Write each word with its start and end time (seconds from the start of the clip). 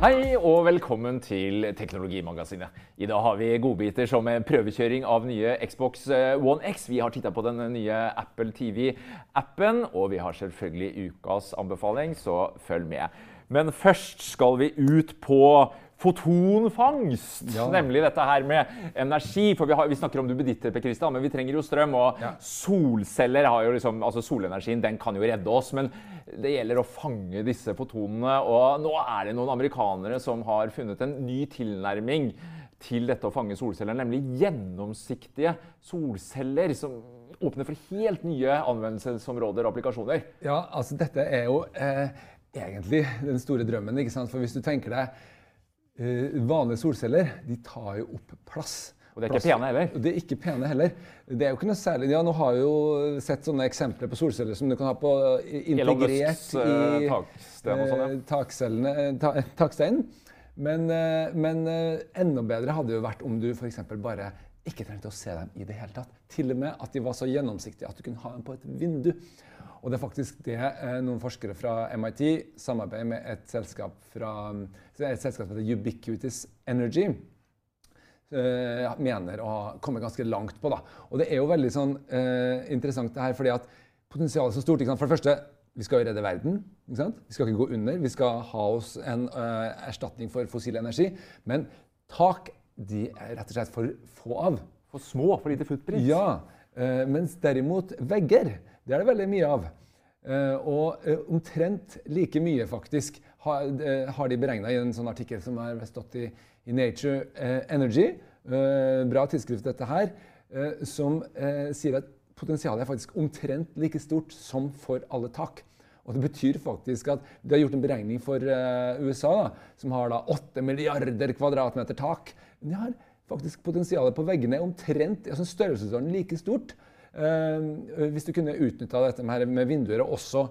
Hei 0.00 0.34
og 0.36 0.64
velkommen 0.66 1.20
til 1.24 1.66
Teknologimagasinet. 1.76 2.72
I 2.96 3.08
dag 3.10 3.22
har 3.24 3.36
vi 3.40 3.50
godbiter 3.62 4.08
som 4.08 4.28
prøvekjøring 4.48 5.06
av 5.08 5.26
nye 5.28 5.54
Xbox 5.68 6.06
eh, 6.12 6.34
One 6.38 6.64
X. 6.70 6.88
Vi 6.90 7.00
har 7.02 7.12
titta 7.14 7.32
på 7.34 7.44
den 7.46 7.60
nye 7.74 7.98
Apple 8.20 8.52
TV-appen, 8.56 9.84
og 9.92 10.10
vi 10.12 10.20
har 10.22 10.36
selvfølgelig 10.38 11.08
ukas 11.10 11.52
anbefaling, 11.58 12.16
så 12.16 12.50
følg 12.66 12.86
med. 12.90 13.22
Men 13.48 13.72
først 13.72 14.22
skal 14.24 14.58
vi 14.62 14.72
ut 14.78 15.16
på 15.24 15.40
fotonfangst. 15.98 17.54
Ja. 17.54 17.66
Nemlig 17.72 18.02
dette 18.04 18.24
her 18.26 18.44
med 18.46 18.66
energi. 18.94 19.54
For 19.58 19.68
vi, 19.70 19.76
har, 19.78 19.88
vi 19.90 19.98
snakker 19.98 20.20
om 20.22 20.28
duppeditter, 20.28 20.72
Per 20.74 20.84
Christian, 20.84 21.12
men 21.14 21.22
vi 21.24 21.30
trenger 21.32 21.54
jo 21.58 21.62
strøm. 21.64 21.94
Og 21.98 22.20
Ja. 22.22 22.34
solceller 22.40 23.44
har 23.50 23.64
jo 23.64 23.72
liksom 23.76 24.02
Altså 24.04 24.22
solenergien, 24.22 24.80
den 24.82 24.98
kan 24.98 25.14
jo 25.16 25.22
redde 25.22 25.46
oss. 25.50 25.72
Men 25.72 25.90
det 26.26 26.50
gjelder 26.56 26.80
å 26.80 26.84
fange 26.86 27.42
disse 27.44 27.74
fotonene. 27.74 28.40
Og 28.44 28.80
nå 28.82 28.92
er 29.06 29.24
det 29.30 29.34
noen 29.36 29.52
amerikanere 29.54 30.20
som 30.20 30.42
har 30.42 30.68
funnet 30.74 31.00
en 31.00 31.14
ny 31.26 31.44
tilnærming 31.46 32.32
til 32.84 33.06
dette 33.06 33.24
å 33.24 33.32
fange 33.32 33.56
solceller, 33.56 33.94
nemlig 33.96 34.20
gjennomsiktige 34.42 35.54
solceller. 35.80 36.74
som 36.74 37.02
åpner 37.42 37.64
for 37.66 37.74
helt 37.90 38.22
nye 38.24 38.48
anvendelsesområder 38.62 39.64
og 39.66 39.72
applikasjoner. 39.74 40.22
Ja, 40.44 40.66
altså 40.72 40.96
dette 40.96 41.20
er 41.26 41.44
jo 41.48 41.64
eh, 41.74 42.08
egentlig 42.54 43.04
den 43.24 43.38
store 43.42 43.64
drømmen. 43.66 43.98
ikke 43.98 44.10
sant? 44.14 44.30
For 44.30 44.38
hvis 44.38 44.54
du 44.54 44.60
tenker 44.62 44.90
deg 44.94 45.08
Vanlige 45.94 46.80
solceller 46.80 47.28
de 47.46 47.56
tar 47.62 48.00
jo 48.00 48.08
opp 48.16 48.32
plass. 48.50 48.94
Og 49.14 49.22
det 49.22 49.28
er 49.28 49.36
ikke 49.36 49.46
pene 49.46 49.68
heller. 49.68 49.90
Det 49.94 50.10
er 50.10 50.16
ikke 50.18 50.36
pene 50.42 50.68
heller. 50.72 50.94
Det 51.28 51.46
er 51.46 51.52
jo 51.52 51.58
ikke 51.60 51.68
noe 51.68 51.78
særlig, 51.78 52.08
ja, 52.10 52.22
Nå 52.26 52.32
har 52.34 52.56
jeg 52.56 52.64
jo 52.64 53.20
sett 53.22 53.46
sånne 53.46 53.66
eksempler 53.70 54.10
på 54.10 54.18
solceller 54.18 54.58
som 54.58 54.70
du 54.70 54.74
kan 54.74 54.90
ha 54.90 54.94
på 54.98 55.12
eh, 55.38 55.68
integrert 55.70 56.56
eh, 56.58 57.04
i 57.06 57.10
sånn, 57.60 58.02
eh, 58.08 58.16
takcellene, 58.26 58.94
eh, 59.04 59.12
ta, 59.22 59.30
taksteinen. 59.60 60.02
Men, 60.66 60.88
eh, 60.90 61.30
men 61.34 61.62
eh, 61.70 62.02
enda 62.24 62.42
bedre 62.46 62.74
hadde 62.74 62.90
det 62.90 62.98
jo 62.98 63.06
vært 63.06 63.22
om 63.26 63.38
du 63.42 63.48
f.eks. 63.54 63.80
bare 64.02 64.32
ikke 64.66 64.86
trengte 64.88 65.12
å 65.12 65.14
se 65.14 65.30
dem 65.30 65.54
i 65.62 65.66
det 65.68 65.78
hele 65.78 65.94
tatt. 65.94 66.10
Til 66.34 66.50
og 66.50 66.60
med 66.64 66.74
at 66.82 66.94
de 66.94 67.02
var 67.04 67.14
så 67.14 67.30
gjennomsiktige 67.30 67.90
at 67.90 67.98
du 67.98 68.02
kunne 68.06 68.22
ha 68.24 68.34
dem 68.34 68.42
på 68.46 68.58
et 68.58 68.66
vindu. 68.82 69.12
Og 69.84 69.92
det 69.92 69.98
er 69.98 70.02
faktisk 70.06 70.40
det 70.46 70.56
eh, 70.56 70.98
noen 71.04 71.20
forskere 71.20 71.54
fra 71.58 71.90
MIT 72.00 72.56
samarbeider 72.56 73.08
med 73.12 73.30
et 73.34 73.44
selskap, 73.52 73.98
fra, 74.14 74.32
et 74.96 75.20
selskap 75.20 75.44
som 75.44 75.52
heter 75.52 75.76
Ubiquitous 75.76 76.46
Energy 76.72 77.10
eh, 78.32 78.94
mener 79.02 79.42
å 79.42 79.48
ha 79.48 79.64
kommet 79.84 80.04
ganske 80.04 80.26
langt 80.26 80.56
på. 80.60 80.72
Da. 80.72 80.80
Og 81.10 81.20
det 81.20 81.28
er 81.30 81.40
jo 81.40 81.50
veldig 81.50 81.72
sånn, 81.72 81.96
eh, 82.08 82.70
interessant 82.74 83.14
det 83.14 83.22
her, 83.22 83.36
fordi 83.36 83.52
at 83.54 83.68
potensialet 84.12 84.52
er 84.52 84.58
så 84.58 84.64
stort. 84.64 84.80
Ikke 84.80 84.92
sant? 84.92 85.02
For 85.02 85.08
det 85.10 85.16
første, 85.18 85.36
vi 85.74 85.86
skal 85.86 86.00
jo 86.00 86.08
redde 86.08 86.24
verden. 86.24 86.60
Ikke 86.88 87.00
sant? 87.02 87.22
Vi 87.28 87.36
skal 87.36 87.48
ikke 87.48 87.62
gå 87.64 87.70
under. 87.74 87.98
Vi 87.98 88.12
skal 88.12 88.42
ha 88.50 88.66
oss 88.78 88.96
en 88.96 89.28
eh, 89.28 89.88
erstatning 89.90 90.30
for 90.32 90.46
fossil 90.50 90.78
energi. 90.80 91.10
Men 91.44 91.68
tak 92.10 92.52
de 92.74 93.08
er 93.10 93.36
rett 93.38 93.50
og 93.50 93.56
slett 93.58 93.74
for 93.74 93.90
få 94.20 94.38
av. 94.50 94.60
For 94.90 95.02
små, 95.02 95.34
for 95.42 95.50
lite 95.50 95.66
footprint. 95.66 96.06
Ja, 96.06 96.40
eh, 96.76 97.02
mens 97.10 97.34
derimot 97.42 97.94
vegger, 97.98 98.56
det 98.84 98.94
er 98.94 99.02
det 99.02 99.08
veldig 99.08 99.30
mye 99.32 99.48
av. 99.48 99.66
Eh, 100.24 100.56
og 100.64 101.04
eh, 101.04 101.20
omtrent 101.28 101.98
like 102.08 102.40
mye 102.40 102.64
faktisk 102.68 103.18
har, 103.44 103.66
eh, 103.68 104.20
de 104.30 104.38
beregna 104.40 104.70
i 104.72 104.78
en 104.80 104.92
sånn 104.96 105.10
artikkel 105.10 105.42
som 105.44 105.58
har 105.60 105.82
stått 105.88 106.20
i, 106.20 106.28
Nature 106.64 107.26
Energy, 107.68 108.06
bra 109.12 109.26
tidsskrift 109.28 109.66
dette 109.66 109.84
her, 109.84 110.06
som 110.88 111.18
sier 111.76 111.98
at 111.98 112.06
potensialet 112.40 112.80
er 112.80 112.88
faktisk 112.88 113.12
omtrent 113.20 113.74
like 113.76 114.00
stort 114.00 114.32
som 114.32 114.70
for 114.80 115.04
alle 115.12 115.28
tak. 115.28 115.60
Og 116.08 116.16
det 116.16 116.22
betyr 116.24 116.56
faktisk 116.64 117.10
at 117.12 117.26
De 117.42 117.52
har 117.52 117.60
gjort 117.60 117.76
en 117.76 117.84
beregning 117.84 118.22
for 118.24 118.40
USA, 118.40 119.34
da, 119.42 119.44
som 119.76 119.92
har 119.92 120.08
da 120.08 120.22
8 120.32 120.64
milliarder 120.64 121.36
kvadratmeter 121.36 122.00
tak. 122.00 122.32
De 122.64 122.72
har 122.72 122.96
faktisk 123.28 123.60
potensialet 123.60 124.16
på 124.16 124.24
veggene 124.24 124.64
omtrent 124.64 125.28
altså 125.28 125.44
størrelsesorden 125.44 126.08
like 126.16 126.40
stort. 126.40 126.72
Eh, 127.14 128.08
hvis 128.10 128.26
du 128.26 128.32
kunne 128.34 128.56
utnytta 128.58 129.02
dette 129.06 129.22
med, 129.22 129.66
vinduer, 129.70 130.02
og 130.02 130.16
også 130.16 130.48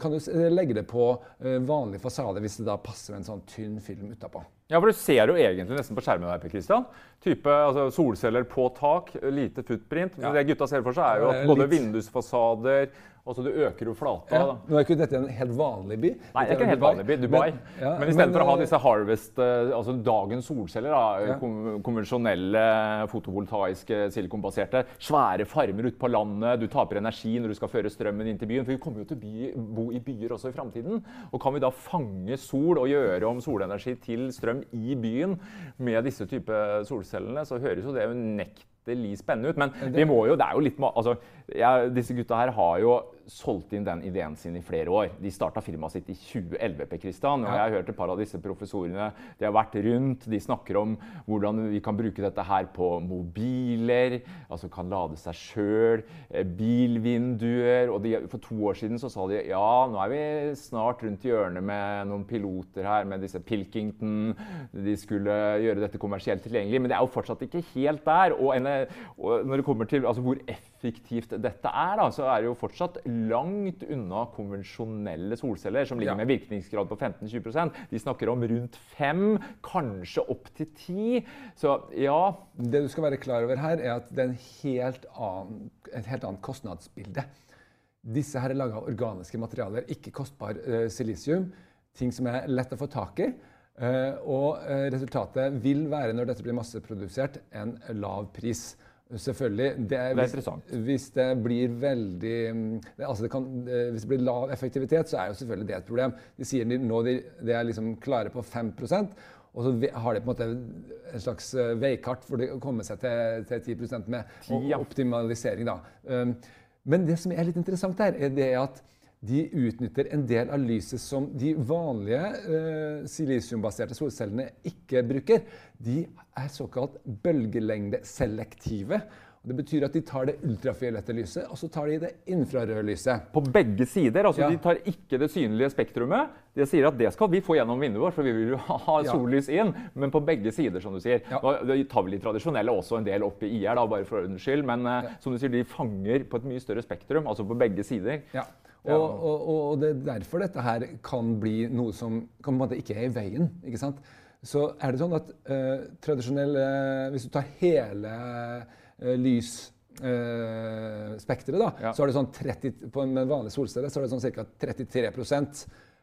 kan 0.00 0.12
du 0.12 0.18
legge 0.52 0.74
det 0.74 0.86
på 0.90 1.10
eh, 1.40 1.58
vanlig 1.64 2.00
fasade 2.02 2.40
hvis 2.44 2.58
det 2.60 2.66
da 2.66 2.76
passer 2.76 3.14
med 3.14 3.22
en 3.22 3.28
sånn 3.32 3.44
tynn 3.48 3.78
film 3.80 4.10
utapå. 4.12 4.42
Ja, 4.70 4.78
for 4.78 4.86
Du 4.86 4.94
ser 4.94 5.26
jo 5.26 5.34
egentlig 5.34 5.74
nesten 5.76 5.96
på 5.98 6.02
skjermen 6.04 6.30
Per 6.40 6.48
Christian. 6.52 6.84
Type 7.20 7.50
altså, 7.50 7.88
solceller 7.90 8.44
på 8.46 8.68
tak, 8.76 9.14
lite 9.34 9.64
footprint. 9.66 10.16
Men 10.18 10.28
Ja. 10.28 10.32
det 10.32 10.46
gutta 10.52 10.68
ser 10.68 10.82
for 10.82 10.92
seg, 10.92 11.04
er 11.04 11.20
jo 11.24 11.30
at 11.30 11.46
både 11.46 11.66
litt- 11.66 11.80
vindusfasader 11.80 12.90
Altså, 13.28 13.42
du 13.44 13.50
øker 13.52 13.84
jo 13.84 13.92
flata. 13.94 14.32
Ja, 14.32 14.46
da. 14.48 14.54
nå 14.66 14.78
er 14.78 14.80
ikke 14.86 14.96
dette 14.96 15.14
en 15.14 15.26
helt 15.28 15.50
vanlig 15.54 15.98
by. 16.00 16.08
Nei, 16.34 16.44
det 16.46 16.50
er 16.50 16.56
ikke 16.56 16.64
en 16.64 16.70
helt 16.72 16.80
vanlig 16.80 17.04
by. 17.06 17.16
Dubai. 17.20 17.50
Men, 17.52 17.58
ja, 17.78 17.90
men 18.00 18.08
istedenfor 18.08 18.40
å 18.42 18.46
ha 18.48 18.54
eh, 18.56 18.60
disse 18.64 18.78
Harvest, 18.80 19.38
eh, 19.38 19.72
altså 19.76 19.92
dagens 20.02 20.48
solceller, 20.48 20.90
da, 20.90 21.20
Ja. 21.28 21.36
konvensjonelle 21.84 22.64
fotovoltaiske 23.12 23.98
silikonbaserte, 24.14 24.84
svære 24.98 25.46
farmer 25.46 25.90
ute 25.90 25.98
på 26.00 26.10
landet, 26.10 26.60
du 26.60 26.66
taper 26.72 26.96
energi 27.00 27.36
når 27.38 27.48
du 27.52 27.54
skal 27.60 27.68
føre 27.68 27.92
strømmen 27.92 28.26
inn 28.32 28.38
til 28.40 28.48
byen. 28.50 28.64
For 28.64 28.72
vi 28.72 28.78
kommer 28.82 29.04
jo 29.04 29.10
til 29.12 29.18
å 29.18 29.20
by, 29.30 29.50
bo 29.76 29.90
i 29.94 30.00
byer 30.04 30.34
også 30.36 30.50
i 30.50 30.56
framtiden. 30.56 31.04
Og 31.30 31.42
kan 31.42 31.54
vi 31.54 31.62
da 31.62 31.70
fange 31.74 32.38
sol 32.40 32.80
og 32.80 32.88
gjøre 32.90 33.28
om 33.28 33.42
solenergi 33.42 33.94
til 34.02 34.28
strøm 34.34 34.64
i 34.72 34.96
byen 34.98 35.36
med 35.78 36.02
disse 36.06 36.26
type 36.30 36.64
solcellene, 36.88 37.44
så 37.46 37.60
høres 37.62 37.86
jo 37.86 37.94
det 37.94 38.08
unektelig 38.10 39.16
spennende 39.20 39.52
ut. 39.52 39.60
Men 39.60 39.94
vi 39.94 40.06
må 40.08 40.24
jo, 40.26 40.38
det 40.38 40.46
er 40.46 40.56
jo 40.56 40.64
litt 40.66 40.80
altså, 40.90 41.16
jeg, 41.54 41.90
Disse 41.96 42.14
gutta 42.16 42.38
her 42.40 42.52
har 42.56 42.78
jo 42.82 42.98
solgt 43.30 43.74
inn 43.76 43.84
den 43.86 44.02
ideen 44.06 44.34
sin 44.38 44.56
i 44.58 44.62
flere 44.64 44.90
år. 44.90 45.12
De 45.22 45.30
starta 45.32 45.62
firmaet 45.62 45.94
sitt 45.94 46.08
i 46.10 46.16
2011. 46.18 46.86
Per 46.90 47.00
Christian, 47.02 47.44
og 47.44 47.52
Jeg 47.54 47.62
har 47.62 47.74
hørt 47.76 47.90
et 47.92 47.96
par 47.96 48.10
av 48.10 48.18
disse 48.18 48.40
professorene 48.42 49.10
de 49.38 49.46
har 49.46 49.54
vært 49.54 49.76
rundt. 49.86 50.26
De 50.30 50.40
snakker 50.42 50.78
om 50.80 50.96
hvordan 51.28 51.62
vi 51.70 51.82
kan 51.84 51.98
bruke 51.98 52.24
dette 52.24 52.44
her 52.46 52.66
på 52.74 52.88
mobiler. 53.04 54.20
altså 54.48 54.70
Kan 54.72 54.90
lade 54.90 55.18
seg 55.20 55.38
sjøl. 55.38 56.02
Bilvinduer. 56.58 57.92
og 57.92 58.02
de, 58.02 58.16
For 58.32 58.42
to 58.42 58.58
år 58.70 58.80
siden 58.80 58.98
så 58.98 59.10
sa 59.12 59.28
de 59.30 59.44
ja, 59.50 59.70
nå 59.90 60.00
er 60.04 60.10
vi 60.14 60.22
snart 60.58 61.04
rundt 61.06 61.26
hjørnet 61.26 61.62
med 61.62 62.10
noen 62.10 62.26
piloter 62.26 62.86
her 62.86 63.06
med 63.06 63.22
disse 63.22 63.40
Pilkington. 63.40 64.34
De 64.74 64.96
skulle 64.98 65.38
gjøre 65.62 65.84
dette 65.84 66.02
kommersielt 66.02 66.42
tilgjengelig, 66.42 66.80
men 66.82 66.90
det 66.90 66.98
er 66.98 67.06
jo 67.06 67.14
fortsatt 67.14 67.46
ikke 67.46 67.62
helt 67.74 68.04
der. 68.06 68.34
Og, 68.34 68.58
og 69.18 69.46
når 69.46 69.60
det 69.60 69.68
kommer 69.68 69.86
til 69.86 70.06
altså, 70.06 70.24
hvor 70.24 70.38
effektivt 70.46 70.69
dette 70.80 71.70
er, 71.70 71.96
da, 72.00 72.06
så 72.14 72.24
er 72.30 72.40
det 72.40 72.48
jo 72.48 72.56
fortsatt 72.58 73.00
langt 73.06 73.82
unna 73.84 74.24
konvensjonelle 74.34 75.36
solceller, 75.36 75.84
som 75.84 76.00
ligger 76.00 76.14
Ja. 76.14 76.16
med 76.16 76.30
virkningsgrad 76.30 76.88
på 76.88 76.96
15-20% 76.96 77.72
De 77.90 77.98
snakker 77.98 78.28
om 78.28 78.42
rundt 78.42 78.76
5, 78.96 79.38
kanskje 79.62 80.24
opp 80.28 80.48
til 80.56 80.66
10. 80.66 81.26
Så 81.56 81.90
ja 81.96 82.32
Det 82.56 82.82
du 82.82 82.88
skal 82.88 83.04
være 83.04 83.20
klar 83.20 83.44
over 83.44 83.56
her, 83.56 83.78
er 83.78 83.94
at 83.96 84.08
det 84.08 84.18
er 84.18 84.28
en 84.30 84.38
helt 84.62 85.06
annen, 85.16 85.70
et 85.92 86.06
helt 86.06 86.24
annet 86.24 86.42
kostnadsbilde. 86.42 87.24
Disse 88.00 88.40
her 88.40 88.50
er 88.50 88.56
laga 88.56 88.80
av 88.80 88.88
organiske 88.88 89.38
materialer, 89.38 89.84
ikke 89.92 90.10
kostbar 90.10 90.56
uh, 90.56 90.88
silisium. 90.88 91.50
Ting 91.96 92.12
som 92.12 92.26
er 92.30 92.46
lett 92.48 92.72
å 92.72 92.78
få 92.80 92.88
tak 92.88 93.20
i. 93.20 93.28
Uh, 93.80 94.16
og 94.24 94.60
uh, 94.64 94.88
resultatet 94.92 95.56
vil 95.62 95.86
være, 95.90 96.14
når 96.16 96.30
dette 96.30 96.44
blir 96.44 96.56
masseprodusert, 96.56 97.40
en 97.52 97.76
lav 98.00 98.30
pris. 98.32 98.76
Selvfølgelig. 99.10 99.72
Det 99.76 99.76
er, 99.76 99.86
Det 99.86 99.98
er 99.98 100.14
hvis, 100.14 100.30
interessant. 100.30 100.72
hvis 100.86 101.08
det 101.10 101.26
blir 101.42 101.72
veldig 101.82 102.36
mm, 102.54 102.80
altså 103.08 103.24
det 103.24 103.30
kan, 103.32 103.48
eh, 103.66 103.90
Hvis 103.90 104.04
det 104.06 104.08
blir 104.12 104.22
lav 104.22 104.52
effektivitet, 104.54 105.10
så 105.10 105.18
er 105.18 105.32
jo 105.32 105.34
selvfølgelig 105.40 105.68
det 105.68 105.76
et 105.76 105.88
problem. 105.88 106.14
De 106.38 106.46
sier 106.46 106.64
de, 106.64 106.78
nå 106.78 107.02
de, 107.02 107.16
de 107.42 107.52
er 107.52 107.66
liksom 107.66 107.96
klare 108.04 108.30
på 108.30 108.44
5% 108.46 109.16
og 109.50 109.64
så 109.64 109.72
har 109.98 110.14
de 110.14 110.20
på 110.22 110.30
en 110.30 110.30
måte 110.30 110.46
en 111.10 111.22
slags 111.22 111.48
eh, 111.58 111.72
veikart 111.80 112.22
for 112.26 112.42
å 112.44 112.58
komme 112.62 112.84
seg 112.86 113.00
til, 113.02 113.46
til 113.48 113.80
10 113.82 114.06
med 114.06 114.68
ja. 114.70 114.78
optimalisering. 114.78 115.66
Da. 115.66 115.80
Um, 116.06 116.36
Men 116.86 117.06
det 117.08 117.18
som 117.20 117.34
er 117.34 117.48
litt 117.48 117.58
interessant 117.58 117.98
her, 118.00 118.14
er 118.14 118.30
det 118.34 118.52
at 118.60 118.78
de 119.20 119.42
utnytter 119.52 120.08
en 120.14 120.22
del 120.26 120.48
av 120.48 120.62
lyset 120.64 121.00
som 121.00 121.26
de 121.36 121.52
vanlige 121.54 122.28
eh, 122.40 123.00
silisiumbaserte 123.10 123.96
solcellene 123.96 124.48
ikke 124.64 125.02
bruker. 125.04 125.42
De 125.76 126.06
er 126.40 126.52
såkalt 126.52 126.96
bølgelengdeselektive. 127.24 129.02
Det 129.40 129.54
betyr 129.56 129.86
at 129.86 129.94
de 129.96 130.00
tar 130.04 130.26
det 130.28 130.34
ultrafiolette 130.44 131.14
lyset, 131.16 131.46
og 131.48 131.56
så 131.56 131.68
tar 131.72 131.88
de 131.88 131.94
det 132.02 132.10
infrarøde 132.32 132.82
lyset. 132.84 133.28
På 133.32 133.40
begge 133.40 133.86
sider. 133.88 134.26
altså 134.28 134.42
Ja. 134.42 134.50
De 134.52 134.58
tar 134.60 134.80
ikke 134.84 135.18
det 135.20 135.30
synlige 135.32 135.70
spektrumet. 135.72 136.28
De 136.56 136.66
sier 136.68 136.88
at 136.88 136.96
det 136.98 137.12
skal 137.12 137.30
vi 137.32 137.40
få 137.40 137.56
gjennom 137.56 137.80
vinduet 137.80 138.04
vårt, 138.04 138.14
for 138.14 138.22
vi 138.24 138.32
vil 138.36 138.52
jo 138.52 138.58
ha 138.86 138.98
sollys 139.04 139.48
inn. 139.48 139.72
Men 139.94 140.12
på 140.12 140.20
begge 140.20 140.52
sider, 140.52 140.80
som 140.80 140.92
du 140.92 141.00
sier. 141.00 141.24
Ja. 141.30 141.40
Nå 141.40 141.76
tar 141.88 142.04
vi 142.04 142.16
de 142.16 142.20
tradisjonelle 142.24 142.72
også 142.72 143.00
en 143.00 143.08
del 143.08 143.24
opp 143.24 143.42
i 143.42 143.52
IR, 143.62 143.76
da, 143.76 143.86
bare 143.88 144.04
for 144.04 144.20
ordens 144.20 144.44
skyld. 144.44 144.64
Men 144.64 144.84
ja. 144.84 145.14
som 145.20 145.32
du 145.32 145.40
sier, 145.40 145.52
de 145.52 145.64
fanger 145.64 146.24
på 146.28 146.40
et 146.40 146.50
mye 146.52 146.60
større 146.60 146.84
spektrum, 146.84 147.28
altså 147.28 147.44
på 147.44 147.56
begge 147.56 147.84
sider. 147.84 148.20
Ja. 148.36 148.44
Og, 148.84 149.02
og, 149.02 149.48
og- 149.48 149.80
det 149.82 149.90
er 149.90 150.04
derfor 150.20 150.40
dette 150.40 150.62
her 150.64 150.86
kan 151.04 151.34
bli 151.40 151.66
noe 151.68 151.92
som 151.92 152.22
kan 152.42 152.54
på 152.54 152.56
en 152.56 152.62
måte 152.62 152.78
ikke 152.80 152.96
er 152.96 153.08
i 153.08 153.12
veien. 153.12 153.50
ikke 153.64 153.78
sant? 153.78 153.98
Så 154.42 154.70
er 154.80 154.92
det 154.92 155.00
sånn 155.02 155.12
at 155.18 155.28
eh, 155.52 155.82
tradisjonell 156.00 156.54
eh, 156.56 157.10
Hvis 157.12 157.26
du 157.26 157.32
tar 157.34 157.44
hele 157.60 158.12
eh, 158.96 159.16
lys 159.20 159.50
eh, 160.00 161.12
da, 161.20 161.68
Ja. 161.82 161.92
så 161.92 162.02
er 162.02 162.06
det 162.08 162.16
sånn 162.16 162.30
30, 162.32 162.88
på 162.94 163.02
en 163.04 163.20
vanlig 163.28 163.52
solcelle 163.52 163.90
så 163.90 164.00
er 164.00 164.06
det 164.06 164.14
sånn 164.14 164.32
ca. 164.32 164.46
33 164.64 165.10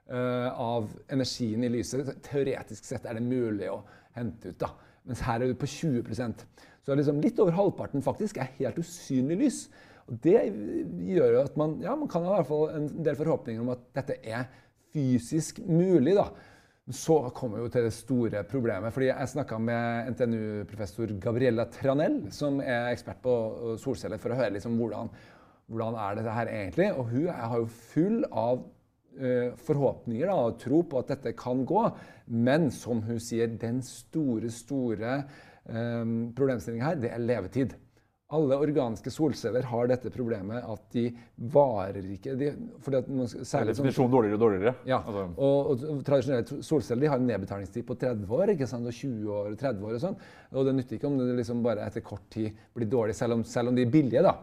uh, 0.09 0.53
av 0.53 0.87
energien 1.11 1.63
i 1.65 1.69
lyset. 1.71 2.13
Teoretisk 2.23 2.85
sett 2.85 3.05
er 3.05 3.17
det 3.17 3.25
mulig 3.25 3.69
å 3.71 3.81
hente 4.15 4.53
ut. 4.53 4.59
da. 4.59 4.69
Mens 5.07 5.23
her 5.25 5.41
er 5.41 5.47
du 5.51 5.55
på 5.55 5.65
20% 5.67 6.45
Så 6.85 6.95
liksom 6.95 7.21
litt 7.21 7.39
over 7.39 7.51
halvparten 7.51 8.03
faktisk 8.03 8.37
er 8.37 8.53
helt 8.59 8.77
usynlig 8.79 9.37
lys. 9.41 9.57
Og 10.07 10.19
Det 10.23 10.37
gjør 11.07 11.33
jo 11.35 11.41
at 11.43 11.57
man, 11.59 11.79
ja, 11.83 11.95
man 11.95 12.09
kan 12.11 12.23
ha 12.23 12.37
hvert 12.37 12.49
fall 12.49 12.69
en 12.77 12.87
del 13.03 13.17
forhåpninger 13.19 13.63
om 13.63 13.73
at 13.73 13.83
dette 13.97 14.19
er 14.23 14.45
fysisk 14.95 15.59
mulig. 15.67 16.15
da. 16.15 16.29
Så 16.87 17.17
kommer 17.35 17.59
vi 17.59 17.69
til 17.73 17.83
det 17.83 17.93
store 17.93 18.43
problemet. 18.47 18.93
fordi 18.93 19.07
Jeg 19.07 19.29
snakka 19.29 19.57
med 19.59 20.13
NTNU-professor 20.13 21.11
Gabriella 21.19 21.65
Tranell, 21.65 22.31
som 22.31 22.61
er 22.61 22.93
ekspert 22.93 23.19
på 23.21 23.77
solceller, 23.77 24.17
for 24.17 24.31
å 24.31 24.39
høre 24.39 24.55
liksom 24.55 24.77
hvordan, 24.79 25.11
hvordan 25.67 25.99
er 25.99 26.15
dette 26.15 26.35
her 26.37 26.47
egentlig. 26.47 26.93
Og 26.95 27.09
hun 27.11 27.27
har 27.27 27.57
jo 27.57 27.65
full 27.67 28.23
av 28.31 28.63
uh, 29.19 29.51
forhåpninger 29.67 30.31
da, 30.31 30.37
og 30.47 30.61
tro 30.61 30.79
på 30.87 31.01
at 31.01 31.11
dette 31.11 31.35
kan 31.35 31.65
gå. 31.67 31.83
Men 32.27 32.71
som 32.71 33.03
hun 33.03 33.19
sier, 33.19 33.51
den 33.59 33.83
store, 33.83 34.47
store 34.49 35.19
um, 35.67 36.31
problemstillingen 36.37 36.87
her, 36.87 37.03
det 37.03 37.11
er 37.11 37.27
levetid. 37.27 37.75
Alle 38.35 38.57
organiske 38.59 39.11
solceller 39.13 39.63
har 39.71 39.87
dette 39.87 40.09
problemet 40.11 40.65
at 40.67 40.81
de 40.91 41.05
varer 41.53 42.03
ikke 42.11 42.33
de, 42.35 42.49
fordi 42.83 42.99
at 42.99 43.07
man, 43.07 43.29
særlig 43.31 43.75
Definisjon 43.77 44.09
dårligere 44.11 44.35
og 44.35 44.41
dårligere. 44.41 44.73
Ja, 44.89 44.97
altså. 44.99 45.21
og, 45.45 45.69
og, 45.71 46.01
Tradisjonelle 46.03 46.57
solceller 46.67 47.05
de 47.05 47.11
har 47.13 47.21
en 47.21 47.29
nedbetalingstid 47.29 47.85
på 47.87 47.95
30 47.95 48.33
år. 48.35 48.51
ikke 48.51 48.67
sant, 48.67 48.89
og 48.89 48.97
20 48.97 49.31
år, 49.31 49.55
30 49.61 49.87
år 49.87 49.95
og 49.95 50.03
sånn. 50.03 50.17
Og 50.51 50.67
det 50.67 50.73
nytter 50.75 50.97
ikke 50.97 51.07
om 51.07 51.15
det 51.21 51.37
liksom 51.37 51.61
bare 51.63 51.85
etter 51.87 52.03
kort 52.03 52.25
tid 52.35 52.59
blir 52.75 52.89
dårlig, 52.91 53.15
selv 53.15 53.37
om, 53.37 53.45
selv 53.47 53.71
om 53.71 53.79
de 53.79 53.85
er 53.87 53.93
billige. 53.95 54.25
da. 54.25 54.35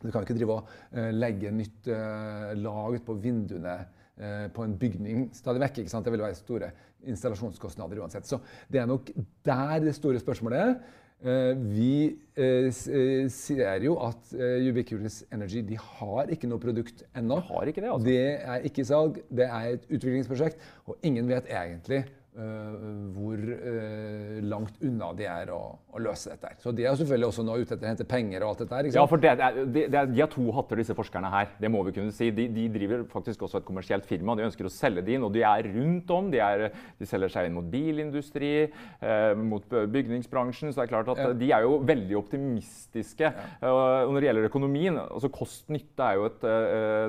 Du 0.00 0.08
kan 0.08 0.24
ikke 0.24 0.38
drive 0.38 0.56
og 0.56 0.72
uh, 0.96 1.10
legge 1.12 1.52
nytt 1.52 1.90
uh, 1.92 2.54
lag 2.56 2.96
ut 2.96 3.04
på 3.04 3.18
vinduene 3.20 3.74
uh, 3.84 4.46
på 4.48 4.64
en 4.64 4.78
bygning 4.80 5.28
stadig 5.36 5.60
vekk. 5.66 5.82
ikke 5.82 5.92
sant? 5.92 6.08
Det 6.08 6.16
vil 6.16 6.24
være 6.24 6.40
store 6.40 6.72
installasjonskostnader 7.04 8.00
uansett. 8.00 8.24
Så 8.24 8.40
det 8.72 8.80
er 8.80 8.88
nok 8.88 9.12
der 9.44 9.76
det 9.84 9.92
store 10.00 10.24
spørsmålet 10.24 10.64
er. 10.64 10.74
Eh, 11.20 11.52
vi 11.56 12.16
eh, 12.36 12.70
eh, 12.70 13.26
ser 13.28 13.82
jo 13.84 13.98
at 14.00 14.30
Ubiquitous 14.32 15.18
Energy 15.32 15.60
de 15.68 15.76
har 15.76 16.30
ikke 16.32 16.48
noe 16.48 16.62
produkt 16.62 17.02
ennå. 17.12 17.42
Det, 17.66 17.84
altså. 17.84 18.06
det 18.06 18.22
er 18.40 18.64
ikke 18.64 18.86
salg, 18.88 19.20
det 19.28 19.44
er 19.44 19.74
et 19.74 19.84
utviklingsprosjekt, 19.90 20.64
og 20.88 20.96
ingen 21.04 21.28
vet 21.28 21.50
egentlig 21.52 22.06
hvor 23.14 23.40
uh, 23.40 24.36
langt 24.46 24.78
unna 24.86 25.10
de 25.16 25.26
er 25.28 25.50
å, 25.52 25.60
å, 25.92 26.00
løse 26.02 26.32
dette. 26.32 26.54
Så 26.62 26.72
De 26.76 26.86
er 26.86 26.96
selvfølgelig 26.96 27.28
også 27.28 27.44
nå 27.44 27.56
ute 27.60 27.74
etter 27.74 27.86
å 27.86 27.90
hente 27.90 28.06
penger. 28.08 28.44
og 28.44 28.52
alt 28.52 28.62
dette 28.62 28.78
her. 28.78 28.88
Ja, 28.96 29.04
for 29.10 29.22
det, 29.22 29.34
det, 29.74 29.84
er, 29.88 30.08
De 30.08 30.22
har 30.22 30.30
to 30.32 30.46
hatter, 30.56 30.80
disse 30.80 30.96
forskerne 30.96 31.30
her. 31.32 31.50
Det 31.60 31.70
må 31.72 31.82
vi 31.86 31.94
kunne 31.96 32.14
si. 32.16 32.30
De, 32.34 32.46
de, 32.52 32.66
driver 32.72 33.04
faktisk 33.10 33.44
også 33.46 33.60
et 33.60 33.66
kommersielt 33.68 34.08
firma. 34.08 34.36
De 34.38 34.46
ønsker 34.46 34.68
å 34.68 34.72
selge 34.72 35.04
det 35.06 35.16
inn, 35.16 35.26
og 35.26 35.34
de 35.36 35.44
er 35.46 35.68
rundt 35.74 36.14
om. 36.16 36.30
De, 36.32 36.40
er, 36.44 36.66
de 37.00 37.08
selger 37.08 37.34
seg 37.34 37.50
inn 37.50 37.58
mot 37.58 37.68
bilindustri, 37.72 38.52
uh, 39.02 39.34
mot 39.36 39.66
bygningsbransjen. 39.96 40.72
Så 40.72 40.80
det 40.80 40.86
er 40.86 40.94
klart 40.94 41.12
at 41.14 41.22
ja. 41.24 41.30
de 41.44 41.52
er 41.58 41.68
jo 41.68 41.80
veldig 41.90 42.18
optimistiske. 42.22 43.30
Ja. 43.30 43.70
og 43.70 44.14
når 44.14 44.22
det 44.22 44.28
gjelder 44.28 44.46
økonomien 44.48 44.96
altså 45.00 45.28
Kost-nytte 45.32 46.06
er 46.06 46.16
jo 46.18 46.26
et 46.30 46.44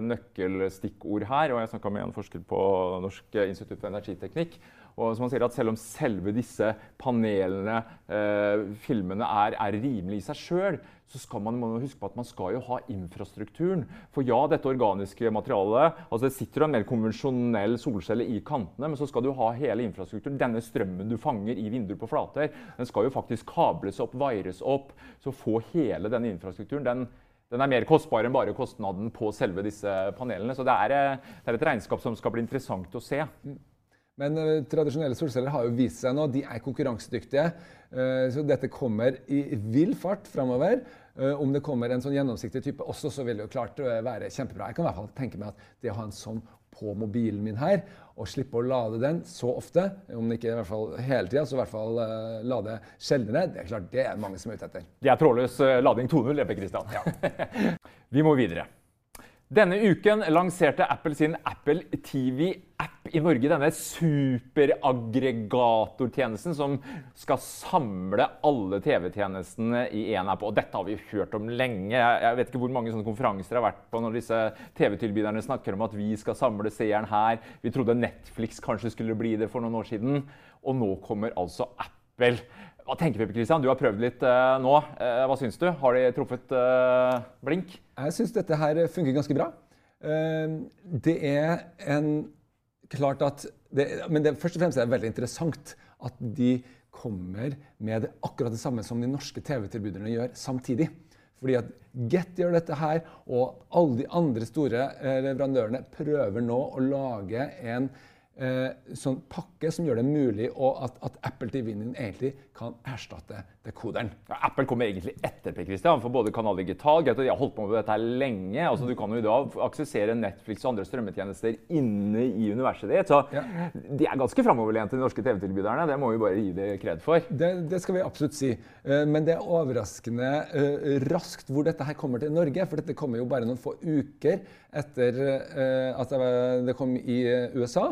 nøkkelstikkord 0.06 1.25
her. 1.30 1.56
og 1.56 1.63
Jeg 1.63 1.72
snakka 1.74 1.94
med 1.94 2.06
en 2.07 2.16
forsker 2.16 2.44
på 2.48 2.62
Norsk 3.04 3.42
institutt 3.48 3.80
for 3.80 3.92
energiteknikk. 3.92 4.60
Og 4.97 5.15
som 5.15 5.25
han 5.25 5.31
sier 5.33 5.45
at 5.45 5.55
Selv 5.55 5.73
om 5.73 5.77
selve 5.79 6.33
disse 6.35 6.71
panelene, 7.01 7.81
eh, 8.11 8.65
filmene, 8.85 9.27
er, 9.27 9.57
er 9.59 9.77
rimelig 9.79 10.21
i 10.21 10.25
seg 10.29 10.39
sjøl, 10.39 10.79
så 11.11 11.19
skal 11.19 11.43
man, 11.43 11.57
man 11.59 11.81
huske 11.83 11.99
på 11.99 12.07
at 12.07 12.15
man 12.15 12.27
skal 12.27 12.55
jo 12.55 12.61
ha 12.69 12.77
infrastrukturen. 12.91 13.83
For 14.15 14.23
ja, 14.27 14.39
dette 14.51 14.69
organiske 14.69 15.31
materialet 15.33 15.97
altså 16.07 16.23
Det 16.27 16.35
sitter 16.38 16.63
jo 16.63 16.67
en 16.69 16.75
mer 16.77 16.88
konvensjonell 16.88 17.75
solcelle 17.81 18.27
i 18.31 18.39
kantene, 18.47 18.88
men 18.88 18.99
så 18.99 19.09
skal 19.09 19.25
du 19.25 19.33
ha 19.35 19.49
hele 19.57 19.83
infrastrukturen. 19.88 20.39
Denne 20.39 20.63
strømmen 20.63 21.11
du 21.11 21.17
fanger 21.19 21.59
i 21.59 21.67
vinduer 21.73 21.99
på 21.99 22.09
flater, 22.11 22.53
den 22.77 22.87
skal 22.87 23.07
jo 23.07 23.15
faktisk 23.17 23.51
kables 23.51 23.99
opp, 24.03 24.15
vaires 24.15 24.63
opp. 24.63 24.95
Så 25.23 25.35
få 25.35 25.59
hele 25.73 26.11
denne 26.11 26.31
infrastrukturen. 26.31 26.87
den 26.87 27.05
den 27.51 27.59
er 27.59 27.67
mer 27.67 27.83
kostbar 27.83 28.23
enn 28.23 28.31
bare 28.31 28.53
kostnaden 28.55 29.09
på 29.11 29.27
selve 29.35 29.63
disse 29.65 29.91
panelene. 30.15 30.55
Så 30.55 30.63
det 30.63 30.71
er, 30.71 30.94
eh, 30.95 31.33
det 31.44 31.51
er 31.51 31.57
et 31.57 31.65
regnskap 31.67 31.99
som 31.99 32.15
skal 32.15 32.31
bli 32.31 32.45
interessant 32.45 32.95
å 32.95 33.01
se. 33.03 33.19
Men 34.21 34.38
uh, 34.38 34.56
tradisjonelle 34.69 35.18
solceller 35.18 35.53
har 35.53 35.68
jo 35.68 35.75
vist 35.77 36.03
seg 36.03 36.15
nå, 36.15 36.27
de 36.31 36.45
er 36.45 36.63
konkurransedyktige. 36.63 37.50
Uh, 37.91 38.27
så 38.33 38.45
dette 38.45 38.69
kommer 38.71 39.18
i 39.31 39.44
vill 39.73 39.95
fart 39.97 40.29
framover. 40.29 40.83
Uh, 41.18 41.33
om 41.41 41.51
det 41.53 41.63
kommer 41.65 41.91
en 41.91 42.03
sånn 42.03 42.15
gjennomsiktig 42.15 42.63
type 42.68 42.85
også, 42.85 43.12
så 43.13 43.25
vil 43.27 43.39
det 43.39 43.47
jo 43.47 43.53
klart 43.57 43.81
være 43.81 44.31
kjempebra. 44.31 44.69
Jeg 44.69 44.79
kan 44.79 44.85
i 44.85 44.89
hvert 44.91 45.00
fall 45.01 45.13
tenke 45.18 45.41
meg 45.41 45.53
at 45.53 45.69
det 45.81 45.94
å 45.94 46.00
ha 46.00 46.07
en 46.07 46.15
sånn 46.15 46.41
på 46.71 46.94
mobilen 46.95 47.41
min 47.44 47.57
her, 47.59 47.81
og 48.15 48.29
slippe 48.31 48.56
å 48.56 48.63
lade 48.63 49.01
den 49.01 49.18
så 49.27 49.50
ofte, 49.59 49.89
om 50.15 50.29
det 50.29 50.38
ikke 50.38 50.53
i 50.53 50.56
hvert 50.56 50.69
fall 50.69 50.85
hele 51.03 51.27
tida, 51.27 51.44
så 51.44 51.57
i 51.57 51.59
hvert 51.59 51.73
fall 51.73 52.00
uh, 52.00 52.38
lade 52.47 52.77
sjeldnere, 52.95 53.50
det 53.51 53.65
er 53.65 53.71
klart 53.73 53.89
det 53.91 54.06
er 54.06 54.21
mange 54.21 54.39
som 54.39 54.53
er 54.53 54.62
ute 54.62 54.69
etter. 54.69 54.85
Det 55.03 55.12
er 55.12 55.19
trådløs 55.19 55.57
lading 55.83 56.12
2.0, 56.12 56.45
Ebbe 56.45 56.62
Kristian. 56.62 56.95
Ja. 56.95 57.03
Vi 58.15 58.23
må 58.23 58.38
videre. 58.39 58.69
Denne 59.51 59.75
uken 59.83 60.21
lanserte 60.31 60.86
Apple 60.88 61.12
sin 61.12 61.36
Apple 61.44 61.83
TV-app 62.00 63.12
i 63.12 63.19
Norge. 63.19 63.51
Denne 63.51 63.68
superaggregatortjenesten 63.75 66.56
som 66.56 66.80
skal 67.19 67.36
samle 67.44 68.39
alle 68.48 68.80
TV-tjenestene 68.80 69.92
i 69.92 70.15
én 70.15 70.24
app. 70.31 70.39
Og 70.48 70.56
dette 70.56 70.71
har 70.71 70.88
vi 70.88 70.95
hørt 71.09 71.36
om 71.36 71.51
lenge. 71.51 72.00
Jeg 72.00 72.31
vet 72.39 72.48
ikke 72.48 72.63
hvor 72.63 72.71
mange 72.77 72.95
sånne 72.95 73.09
konferanser 73.09 73.57
jeg 73.57 73.59
har 73.59 73.68
vært 73.74 73.83
på 73.92 74.00
når 74.00 74.15
disse 74.21 74.39
TV-tilbyderne 74.80 75.44
snakker 75.44 75.75
om 75.75 75.83
at 75.83 76.00
vi 76.00 76.15
skal 76.21 76.38
samle 76.39 76.71
seeren 76.71 77.12
her. 77.12 77.44
Vi 77.59 77.75
trodde 77.75 78.00
Netflix 78.00 78.63
kanskje 78.63 78.95
skulle 78.95 79.19
bli 79.19 79.36
det 79.42 79.51
for 79.51 79.59
noen 79.59 79.75
år 79.83 79.92
siden. 79.92 80.24
Og 80.63 80.80
nå 80.80 80.95
kommer 81.04 81.36
altså 81.36 81.68
Apple. 81.75 82.39
Hva 82.86 82.98
tenker 82.98 83.22
vi, 83.22 83.33
Christian? 83.36 83.62
Du 83.62 83.69
har 83.69 83.78
prøvd 83.80 84.01
litt 84.01 84.24
uh, 84.25 84.57
nå. 84.62 84.74
Uh, 84.98 85.24
hva 85.30 85.38
syns 85.39 85.60
du? 85.62 85.68
Har 85.81 85.98
de 85.98 86.04
truffet 86.16 86.54
uh, 86.56 87.22
blink? 87.45 87.75
Jeg 87.78 88.16
syns 88.16 88.33
dette 88.36 88.57
her 88.57 88.80
funker 88.92 89.16
ganske 89.16 89.38
bra. 89.38 89.51
det 91.06 91.13
er 91.30 91.60
en 91.94 92.07
klart 92.89 93.22
at 93.22 93.44
det, 93.69 93.86
Men 94.10 94.24
det, 94.25 94.33
først 94.42 94.57
og 94.57 94.63
fremst 94.63 94.80
er 94.80 94.88
det 94.88 94.95
veldig 94.95 95.12
interessant 95.12 95.75
at 96.01 96.16
de 96.19 96.56
kommer 96.92 97.54
med 97.78 98.07
det, 98.07 98.10
akkurat 98.25 98.51
det 98.51 98.60
samme 98.60 98.83
som 98.83 99.00
de 99.00 99.10
norske 99.12 99.44
TV-tilbyderne 99.45 100.10
gjør 100.16 100.33
samtidig. 100.33 100.89
Fordi 101.38 101.60
at 101.60 101.69
Get 102.10 102.39
gjør 102.39 102.56
dette 102.56 102.75
her, 102.80 103.04
og 103.30 103.62
alle 103.78 104.00
de 104.01 104.10
andre 104.16 104.48
store 104.48 104.89
leverandørene 105.25 105.83
prøver 105.94 106.44
nå 106.44 106.60
å 106.72 106.83
lage 106.83 107.45
en 107.62 107.92
sånn 108.98 109.19
pakke 109.30 109.69
som 109.69 109.85
gjør 109.85 110.00
det 110.00 110.06
mulig 110.07 110.47
at, 110.50 110.95
at, 111.04 111.18
Apple 111.28 111.52
TV-en 111.52 111.92
egentlig 111.92 112.31
kan 112.57 112.73
erstatte 112.90 113.42
dekoderen. 113.66 114.09
Ja, 114.30 114.38
Apple 114.47 114.66
kommer 114.69 114.88
egentlig 114.88 115.14
etter 115.26 115.54
Per 115.54 115.66
Christian, 115.68 116.02
for 116.02 116.14
både 116.14 116.31
Kanal 116.33 116.57
Digital 116.57 117.04
greit, 117.06 117.19
De 117.19 117.28
har 117.30 117.38
holdt 117.38 117.54
på 117.57 117.66
med 117.68 117.78
dette 117.78 117.97
lenge. 118.00 118.61
altså 118.66 118.88
Du 118.90 118.95
kan 118.97 119.14
jo 119.14 119.21
da 119.26 119.35
aksessere 119.68 120.16
Netflix 120.18 120.66
og 120.66 120.71
andre 120.71 120.85
strømmetjenester 120.88 121.57
inne 121.78 122.23
i 122.30 122.52
universet 122.54 122.90
ditt. 122.92 123.11
Så 123.11 123.19
ja. 123.35 123.44
de 123.73 124.07
er 124.07 124.21
ganske 124.21 124.45
framoverlente, 124.47 124.97
de 124.97 125.04
norske 125.04 125.26
TV-tilbyderne. 125.26 125.88
Det 125.90 126.00
må 126.02 126.14
vi 126.14 126.21
bare 126.23 126.40
gi 126.40 126.56
det 126.57 126.69
kred 126.81 127.04
for. 127.04 127.28
Det, 127.30 127.52
det, 127.71 127.81
skal 127.83 128.00
vi 128.00 128.06
absolutt 128.06 128.38
si. 128.38 128.54
Eh, 128.54 129.04
men 129.09 129.28
det 129.28 129.35
er 129.35 129.52
overraskende 129.59 130.31
uh, 130.56 130.95
raskt 131.11 131.52
hvor 131.52 131.68
dette 131.68 131.85
her 131.85 131.97
kommer 132.00 132.23
til 132.23 132.33
Norge. 132.33 132.66
For 132.66 132.81
dette 132.81 132.97
kommer 132.97 133.21
jo 133.21 133.30
bare 133.30 133.45
noen 133.50 133.61
få 133.61 133.76
uker 133.81 134.42
etter 134.71 135.18
at 136.00 136.14
det 136.64 136.73
kom 136.80 136.94
i 136.95 137.18
USA. 137.59 137.90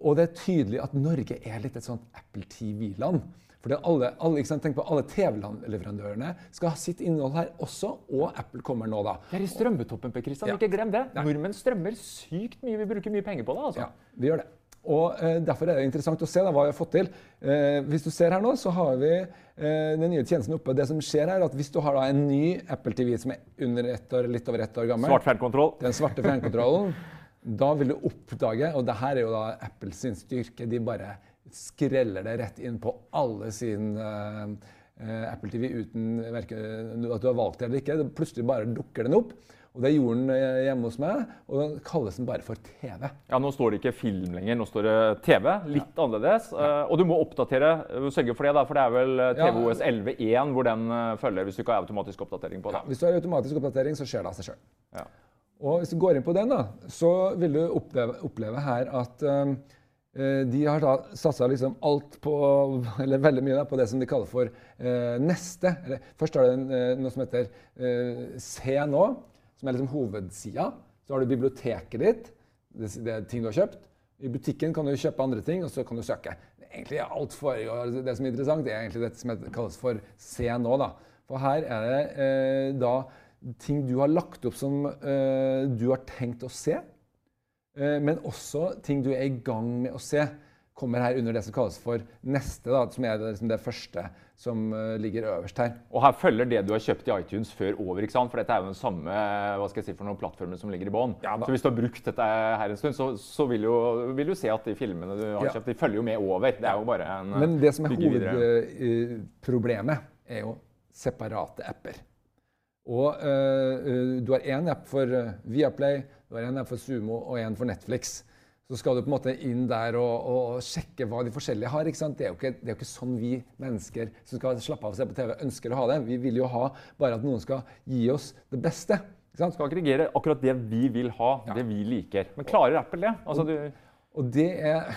Og 0.00 0.16
det 0.16 0.28
er 0.28 0.36
tydelig 0.38 0.80
at 0.82 0.94
Norge 0.96 1.36
er 1.44 1.60
litt 1.62 1.76
et 1.76 1.86
sånt 1.86 2.06
Apple 2.16 2.46
TV-land. 2.48 3.20
For 3.60 3.74
alle, 3.76 4.14
alle, 4.24 4.42
Tenk 4.64 4.78
på 4.78 4.84
alle 4.88 5.02
TV-leverandørene 5.08 6.30
skal 6.48 6.72
ha 6.72 6.78
sitt 6.80 7.02
innhold 7.04 7.34
her 7.36 7.50
også, 7.60 7.90
og 8.16 8.38
Apple 8.40 8.64
kommer 8.64 8.88
nå, 8.88 9.02
da. 9.04 9.18
Det 9.28 9.36
er 9.36 9.44
i 9.44 9.50
strømmetoppen, 9.52 10.14
Per 10.14 10.24
Kristian. 10.24 10.48
Ja. 10.48 10.56
Ikke 10.56 10.70
glem 10.72 10.92
det. 10.94 11.04
Nei. 11.16 11.26
Nordmenn 11.28 11.56
strømmer 11.56 11.98
sykt 12.00 12.62
mye. 12.64 12.78
Vi 12.80 12.88
bruker 12.94 13.12
mye 13.12 13.26
penger 13.26 13.44
på 13.44 13.58
det. 13.58 13.66
altså. 13.68 13.84
Ja, 13.84 14.16
vi 14.16 14.32
gjør 14.32 14.42
det. 14.42 14.48
Og 14.88 15.20
eh, 15.20 15.36
Derfor 15.44 15.68
er 15.68 15.76
det 15.76 15.90
interessant 15.90 16.22
å 16.24 16.28
se 16.30 16.40
da, 16.40 16.52
hva 16.56 16.64
vi 16.64 16.72
har 16.72 16.78
fått 16.78 16.94
til. 16.96 17.12
Eh, 17.44 17.82
hvis 17.84 18.06
du 18.06 18.10
ser 18.14 18.32
her 18.32 18.40
nå, 18.40 18.54
så 18.56 18.72
har 18.72 18.96
vi 19.02 19.12
eh, 19.12 19.92
den 20.00 20.08
nye 20.08 20.24
tjenesten 20.24 20.56
oppe. 20.56 20.72
Det 20.76 20.88
som 20.88 21.04
skjer 21.04 21.26
her, 21.28 21.36
er 21.36 21.48
at 21.50 21.56
Hvis 21.58 21.72
du 21.74 21.82
har 21.84 22.00
da 22.00 22.08
en 22.08 22.24
ny 22.30 22.56
Apple 22.64 22.96
TV 22.96 23.12
som 23.20 23.36
er 23.36 23.44
under 23.68 23.92
ett 23.92 24.16
år, 24.16 24.32
litt 24.32 24.48
over 24.48 24.64
ett 24.64 24.80
år 24.80 24.88
gammel 24.94 25.12
Svart 25.12 25.28
fjernkontroll. 25.28 25.74
Den 25.84 25.96
svarte 25.96 26.24
fjernkontrollen. 26.24 26.94
Da 27.40 27.70
vil 27.78 27.94
du 27.94 27.96
oppdage, 28.04 28.72
og 28.76 28.84
det 28.84 28.98
her 29.00 29.16
er 29.16 29.24
jo 29.24 29.32
da 29.32 29.44
Apples 29.64 30.02
styrke, 30.20 30.68
de 30.68 30.80
bare 30.84 31.14
skreller 31.50 32.26
det 32.26 32.36
rett 32.38 32.60
inn 32.62 32.76
på 32.82 32.92
alle 33.16 33.48
sin 33.54 33.94
uh, 33.96 34.52
Apple 35.30 35.50
TV 35.50 35.70
uten 35.80 36.20
at 36.36 36.50
du 36.52 37.30
har 37.30 37.38
valgt 37.38 37.62
det 37.62 37.70
eller 37.70 37.80
ikke. 37.80 37.96
Plutselig 38.16 38.44
bare 38.46 38.68
dukker 38.68 39.08
den 39.08 39.16
opp. 39.16 39.32
Og 39.70 39.84
Det 39.84 39.92
gjorde 39.94 40.18
den 40.18 40.30
eh, 40.34 40.64
hjemme 40.66 40.88
hos 40.88 40.96
meg, 40.98 41.28
og 41.46 41.60
den 41.60 41.74
kalles 41.86 42.16
den 42.18 42.26
bare 42.26 42.42
for 42.42 42.58
TV. 42.58 43.04
Ja, 43.30 43.38
Nå 43.38 43.52
står 43.54 43.70
det 43.70 43.78
ikke 43.78 43.92
film 43.94 44.34
lenger, 44.34 44.58
nå 44.58 44.66
står 44.66 44.88
det 44.88 44.96
TV. 45.28 45.46
Litt 45.70 45.84
ja. 45.84 46.06
annerledes. 46.08 46.48
Ja. 46.50 46.72
Og 46.90 46.98
du 46.98 47.04
må 47.06 47.20
oppdatere. 47.22 47.70
Sørge 48.10 48.34
for 48.34 48.48
det, 48.48 48.56
da, 48.58 48.66
for 48.66 48.80
det 48.80 48.82
er 48.82 48.96
vel 48.96 49.24
TVOS 49.38 49.84
11.1 49.86 50.54
hvor 50.56 50.66
den 50.66 50.90
følger 51.22 51.46
hvis 51.46 51.60
du 51.60 51.62
ikke 51.62 51.76
har 51.76 51.86
automatisk 51.86 52.26
oppdatering 52.26 52.66
på 52.66 52.74
det. 52.74 52.82
Ja, 52.82 52.90
hvis 52.90 52.98
du 52.98 53.06
har 53.06 53.20
automatisk 53.22 53.62
oppdatering, 53.62 53.94
så 53.94 54.10
skjer 54.10 54.26
det 54.26 54.34
av 54.34 54.40
seg 54.40 54.50
sjøl. 54.50 54.62
Og 55.60 55.82
hvis 55.82 55.92
du 55.92 55.98
går 56.00 56.16
inn 56.16 56.24
på 56.24 56.32
den, 56.36 56.52
da, 56.52 56.62
så 56.88 57.34
vil 57.40 57.58
du 57.58 57.60
oppleve, 57.66 58.16
oppleve 58.24 58.62
her 58.64 58.88
at 58.96 59.24
um, 59.28 59.54
de 60.50 60.62
har 60.64 60.84
satsa 61.14 61.46
liksom 61.50 61.76
alt 61.86 62.16
på, 62.24 62.32
eller 63.04 63.20
veldig 63.22 63.44
mye 63.44 63.58
da, 63.58 63.66
på 63.68 63.78
det 63.78 63.86
som 63.90 64.00
de 64.00 64.08
kaller 64.08 64.30
for 64.30 64.48
uh, 64.48 65.16
neste. 65.20 65.74
Eller, 65.84 66.06
først 66.20 66.38
har 66.40 66.48
du 66.48 66.72
uh, 66.72 66.94
noe 67.00 67.12
som 67.12 67.24
heter 67.26 67.50
uh, 67.50 68.24
Se 68.40 68.78
nå, 68.88 69.04
som 69.60 69.68
er 69.68 69.76
liksom 69.76 69.92
hovedsida. 69.92 70.70
Så 71.04 71.14
har 71.14 71.20
du 71.20 71.34
biblioteket 71.34 72.00
ditt, 72.00 72.32
det, 72.72 72.94
det 73.04 73.14
er 73.14 73.28
ting 73.28 73.44
du 73.44 73.50
har 73.50 73.60
kjøpt. 73.60 73.76
I 74.20 74.32
butikken 74.32 74.72
kan 74.76 74.88
du 74.88 74.96
kjøpe 74.96 75.24
andre 75.24 75.44
ting, 75.44 75.62
og 75.64 75.72
så 75.72 75.84
kan 75.84 76.00
du 76.00 76.04
søke. 76.06 76.34
Egentlig 76.70 77.00
alt 77.04 77.36
for, 77.36 77.56
Det 78.00 78.16
som 78.16 78.26
er 78.26 78.32
interessant, 78.32 78.64
det 78.64 78.72
er 78.72 78.84
egentlig 78.84 79.08
det 79.08 79.16
som 79.20 79.32
kalles 79.52 79.76
for 79.80 80.00
Se 80.20 80.48
nå. 80.56 80.76
da. 80.80 80.92
For 81.28 81.40
her 81.42 81.66
er 81.66 81.86
det 81.90 82.78
da 82.82 82.94
ting 83.60 83.84
du 83.88 83.96
har 84.00 84.12
lagt 84.12 84.44
opp 84.48 84.56
som 84.58 84.84
uh, 84.86 85.64
du 85.68 85.88
har 85.90 86.04
tenkt 86.08 86.44
å 86.44 86.52
se, 86.52 86.76
uh, 86.76 87.98
men 88.02 88.20
også 88.28 88.76
ting 88.84 89.04
du 89.04 89.12
er 89.14 89.28
i 89.28 89.36
gang 89.44 89.72
med 89.86 89.96
å 89.96 90.02
se, 90.02 90.26
kommer 90.80 91.02
her 91.04 91.18
under 91.20 91.34
det 91.36 91.42
som 91.44 91.52
kalles 91.52 91.74
for 91.76 92.00
neste, 92.24 92.70
da, 92.72 92.86
som 92.88 93.04
er 93.04 93.18
det, 93.20 93.34
liksom 93.34 93.48
det 93.50 93.58
første 93.60 94.06
som 94.40 94.70
uh, 94.72 94.94
ligger 95.00 95.26
øverst 95.34 95.58
her. 95.60 95.74
Og 95.92 96.00
her 96.04 96.14
følger 96.16 96.48
det 96.48 96.62
du 96.64 96.72
har 96.72 96.80
kjøpt 96.80 97.08
i 97.10 97.12
iTunes 97.18 97.50
før 97.52 97.76
over, 97.82 98.04
ikke 98.04 98.14
sant? 98.14 98.30
for 98.32 98.40
dette 98.40 98.54
er 98.54 98.62
jo 98.62 98.70
den 98.70 98.78
samme 98.78 99.16
hva 99.60 99.66
skal 99.68 99.82
jeg 99.82 99.90
si, 99.90 99.96
for 99.98 100.08
noen 100.08 100.20
plattformer 100.20 100.60
som 100.60 100.72
ligger 100.72 100.88
i 100.88 100.94
bånn. 100.94 101.12
Ja, 101.24 101.34
så 101.42 101.50
hvis 101.52 101.64
du 101.64 101.68
har 101.68 101.76
brukt 101.76 102.08
dette 102.08 102.28
her 102.62 102.72
en 102.72 102.80
stund, 102.80 102.96
så, 102.96 103.10
så 103.20 103.46
vil, 103.50 103.66
jo, 103.68 103.74
vil, 104.16 104.32
du 104.32 104.40
se 104.40 104.48
at 104.52 104.68
de 104.68 104.74
filmene 104.78 105.18
du 105.20 105.26
har 105.26 105.50
ja. 105.50 105.54
kjøpt, 105.58 105.68
de 105.68 105.80
følger 105.82 106.00
jo 106.00 106.06
med 106.08 106.24
over. 106.24 106.56
Det 106.56 106.70
er 106.72 106.80
jo 106.80 106.88
bare 106.88 107.10
en 107.18 107.36
Men 107.44 107.58
det 107.60 107.74
som 107.76 107.88
er 107.88 107.96
hovedproblemet, 108.00 110.08
er 110.30 110.46
jo 110.46 110.56
separate 110.96 111.68
apper. 111.68 112.00
Og 112.88 113.20
uh, 113.20 114.18
du 114.24 114.32
har 114.32 114.46
én 114.56 114.70
app 114.72 114.88
for 114.88 115.04
uh, 115.04 115.36
Viaplay, 115.44 116.02
du 116.30 116.38
har 116.38 116.48
én 116.48 116.60
app 116.60 116.70
for 116.70 116.80
Sumo 116.80 117.18
og 117.20 117.40
én 117.40 117.56
for 117.58 117.68
Netflix. 117.68 118.20
Så 118.70 118.78
skal 118.78 118.94
du 118.96 119.02
på 119.02 119.10
en 119.10 119.16
måte 119.16 119.32
inn 119.44 119.64
der 119.68 119.96
og, 119.98 120.26
og 120.30 120.60
sjekke 120.62 121.08
hva 121.10 121.24
de 121.26 121.32
forskjellige 121.34 121.72
har. 121.72 121.88
ikke 121.90 121.98
sant? 121.98 122.16
Det 122.18 122.28
er, 122.28 122.36
ikke, 122.36 122.52
det 122.60 122.68
er, 122.68 122.72
jo 122.72 122.78
ikke, 122.78 122.86
sånn 122.86 123.16
vi 123.18 123.32
mennesker 123.60 124.12
som 124.22 124.38
skal 124.38 124.60
slappe 124.62 124.86
av 124.86 124.94
og 124.94 125.00
se 125.00 125.06
på 125.10 125.16
TV, 125.16 125.32
ønsker 125.42 125.74
å 125.74 125.80
ha 125.80 125.86
det. 125.90 125.96
Vi 126.06 126.20
vil 126.22 126.38
jo 126.38 126.50
ha 126.52 126.68
bare 127.00 127.18
at 127.18 127.26
noen 127.26 127.42
skal 127.42 127.64
gi 127.90 128.04
oss 128.14 128.30
det 128.54 128.60
beste. 128.62 129.00
Ikke 129.32 129.42
sant? 129.42 129.56
Skal 129.58 129.66
aggregere 129.66 130.06
akkurat 130.14 130.44
det 130.44 130.54
vi 130.70 130.84
vil 130.94 131.10
ha, 131.18 131.32
ja. 131.50 131.58
det 131.58 131.66
vi 131.66 131.80
liker. 131.88 132.30
Men 132.38 132.46
klarer 132.46 132.78
Apple 132.84 133.02
det? 133.08 133.16
Altså, 133.26 133.42
og, 133.42 133.82
og, 134.14 134.30
det 134.38 134.48
er 134.70 134.94